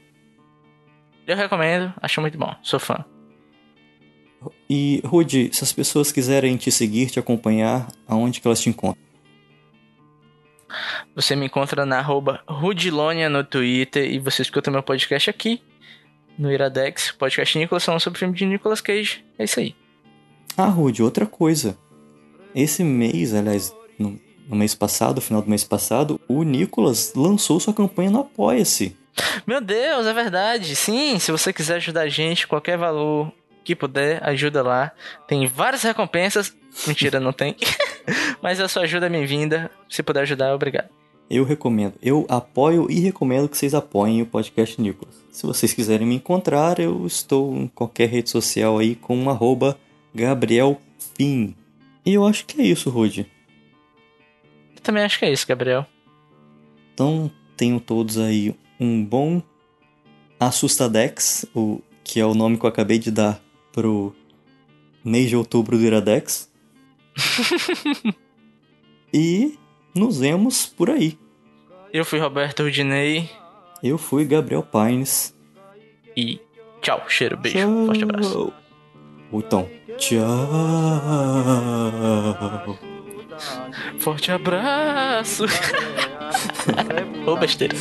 Eu 1.26 1.37
recomendo, 1.37 1.92
acho 2.00 2.18
muito 2.22 2.38
bom, 2.38 2.57
sou 2.62 2.81
fã. 2.81 3.05
E, 4.68 5.02
Rudy, 5.05 5.50
se 5.52 5.62
as 5.62 5.74
pessoas 5.74 6.11
quiserem 6.11 6.57
te 6.57 6.72
seguir, 6.72 7.11
te 7.11 7.18
acompanhar, 7.18 7.87
aonde 8.09 8.40
que 8.40 8.48
elas 8.48 8.62
te 8.62 8.70
encontram? 8.70 9.02
Você 11.14 11.37
me 11.37 11.44
encontra 11.44 11.85
na 11.85 11.98
arroba 11.98 12.42
Rudilonia 12.48 13.28
no 13.28 13.44
Twitter 13.44 14.11
e 14.11 14.18
você 14.18 14.40
escuta 14.40 14.70
meu 14.70 14.83
podcast 14.83 15.28
aqui, 15.28 15.61
no 16.38 16.50
Iradex, 16.50 17.12
podcast 17.12 17.59
Nicolas, 17.59 17.85
falando 17.85 18.00
sobre 18.00 18.16
o 18.16 18.20
filme 18.20 18.35
de 18.35 18.46
Nicolas 18.46 18.81
Cage. 18.81 19.22
É 19.38 19.44
isso 19.44 19.61
aí. 19.61 19.76
Ah, 20.57 20.64
Rude, 20.64 21.02
outra 21.02 21.26
coisa. 21.26 21.76
Esse 22.55 22.83
mês, 22.83 23.35
aliás, 23.35 23.74
no, 23.98 24.18
no 24.48 24.57
mês 24.57 24.74
passado, 24.74 25.20
final 25.20 25.42
do 25.42 25.48
mês 25.48 25.64
passado, 25.64 26.20
o 26.28 26.42
Nicolas 26.42 27.12
lançou 27.14 27.61
sua 27.61 27.74
campanha 27.74 28.11
no 28.11 28.20
Apoia-se. 28.20 28.96
Meu 29.46 29.61
Deus, 29.61 30.07
é 30.07 30.12
verdade. 30.12 30.74
Sim, 30.74 31.18
se 31.18 31.31
você 31.31 31.52
quiser 31.52 31.76
ajudar 31.76 32.02
a 32.02 32.09
gente, 32.09 32.46
qualquer 32.46 32.78
valor 32.78 33.33
que 33.64 33.76
puder, 33.76 34.22
ajuda 34.24 34.62
lá. 34.62 34.92
Tem 35.28 35.46
várias 35.46 35.83
recompensas. 35.83 36.52
Mentira, 36.87 37.20
não 37.20 37.33
tem. 37.33 37.57
Mas 38.42 38.59
a 38.59 38.68
sua 38.68 38.83
ajuda 38.83 39.07
é 39.07 39.11
bem-vinda. 39.11 39.70
Se 39.88 40.02
puder 40.02 40.22
ajudar, 40.22 40.55
obrigado 40.55 40.88
eu 41.33 41.44
recomendo, 41.44 41.94
eu 42.02 42.26
apoio 42.28 42.87
e 42.90 43.00
recomendo 43.00 43.48
que 43.48 43.57
vocês 43.57 43.72
apoiem 43.72 44.20
o 44.20 44.26
podcast 44.26 44.78
Nicolas. 44.78 45.14
Se 45.31 45.46
vocês 45.46 45.72
quiserem 45.72 46.07
me 46.07 46.16
encontrar, 46.16 46.78
eu 46.78 47.07
estou 47.07 47.57
em 47.57 47.68
qualquer 47.68 48.11
rede 48.11 48.28
social 48.28 48.78
aí 48.78 48.94
com 48.94 49.31
arroba 49.31 49.78
Gabriel 50.14 50.78
Pim. 51.16 51.57
E 52.05 52.12
eu 52.12 52.26
acho 52.26 52.44
que 52.44 52.61
é 52.61 52.64
isso, 52.66 52.90
Rude 52.90 53.26
também 54.82 55.04
acho 55.04 55.18
que 55.18 55.24
é 55.24 55.32
isso, 55.32 55.46
Gabriel. 55.46 55.86
Então, 56.92 57.30
tenho 57.56 57.80
todos 57.80 58.18
aí 58.18 58.54
um 58.78 59.04
bom 59.04 59.42
Assustadex, 60.38 61.46
o 61.54 61.80
que 62.02 62.18
é 62.20 62.26
o 62.26 62.34
nome 62.34 62.58
que 62.58 62.64
eu 62.64 62.68
acabei 62.68 62.98
de 62.98 63.10
dar 63.10 63.40
pro 63.72 64.14
mês 65.04 65.28
de 65.28 65.36
outubro 65.36 65.78
do 65.78 65.84
Iradex. 65.84 66.50
e 69.12 69.58
nos 69.94 70.18
vemos 70.18 70.66
por 70.66 70.90
aí. 70.90 71.18
Eu 71.92 72.04
fui 72.04 72.18
Roberto 72.18 72.62
Rudinei. 72.62 73.30
Eu 73.82 73.98
fui 73.98 74.24
Gabriel 74.24 74.62
Paines. 74.62 75.34
E 76.16 76.40
tchau, 76.80 77.04
cheiro, 77.08 77.36
beijo, 77.36 77.58
tchau. 77.58 77.86
forte 77.86 78.02
abraço. 78.02 78.52
Ou 79.30 79.40
então, 79.40 79.68
tchau. 79.98 80.22
Forte 83.98 84.30
abraço. 84.30 85.44
Ô, 87.26 87.36
besteira. 87.36 87.76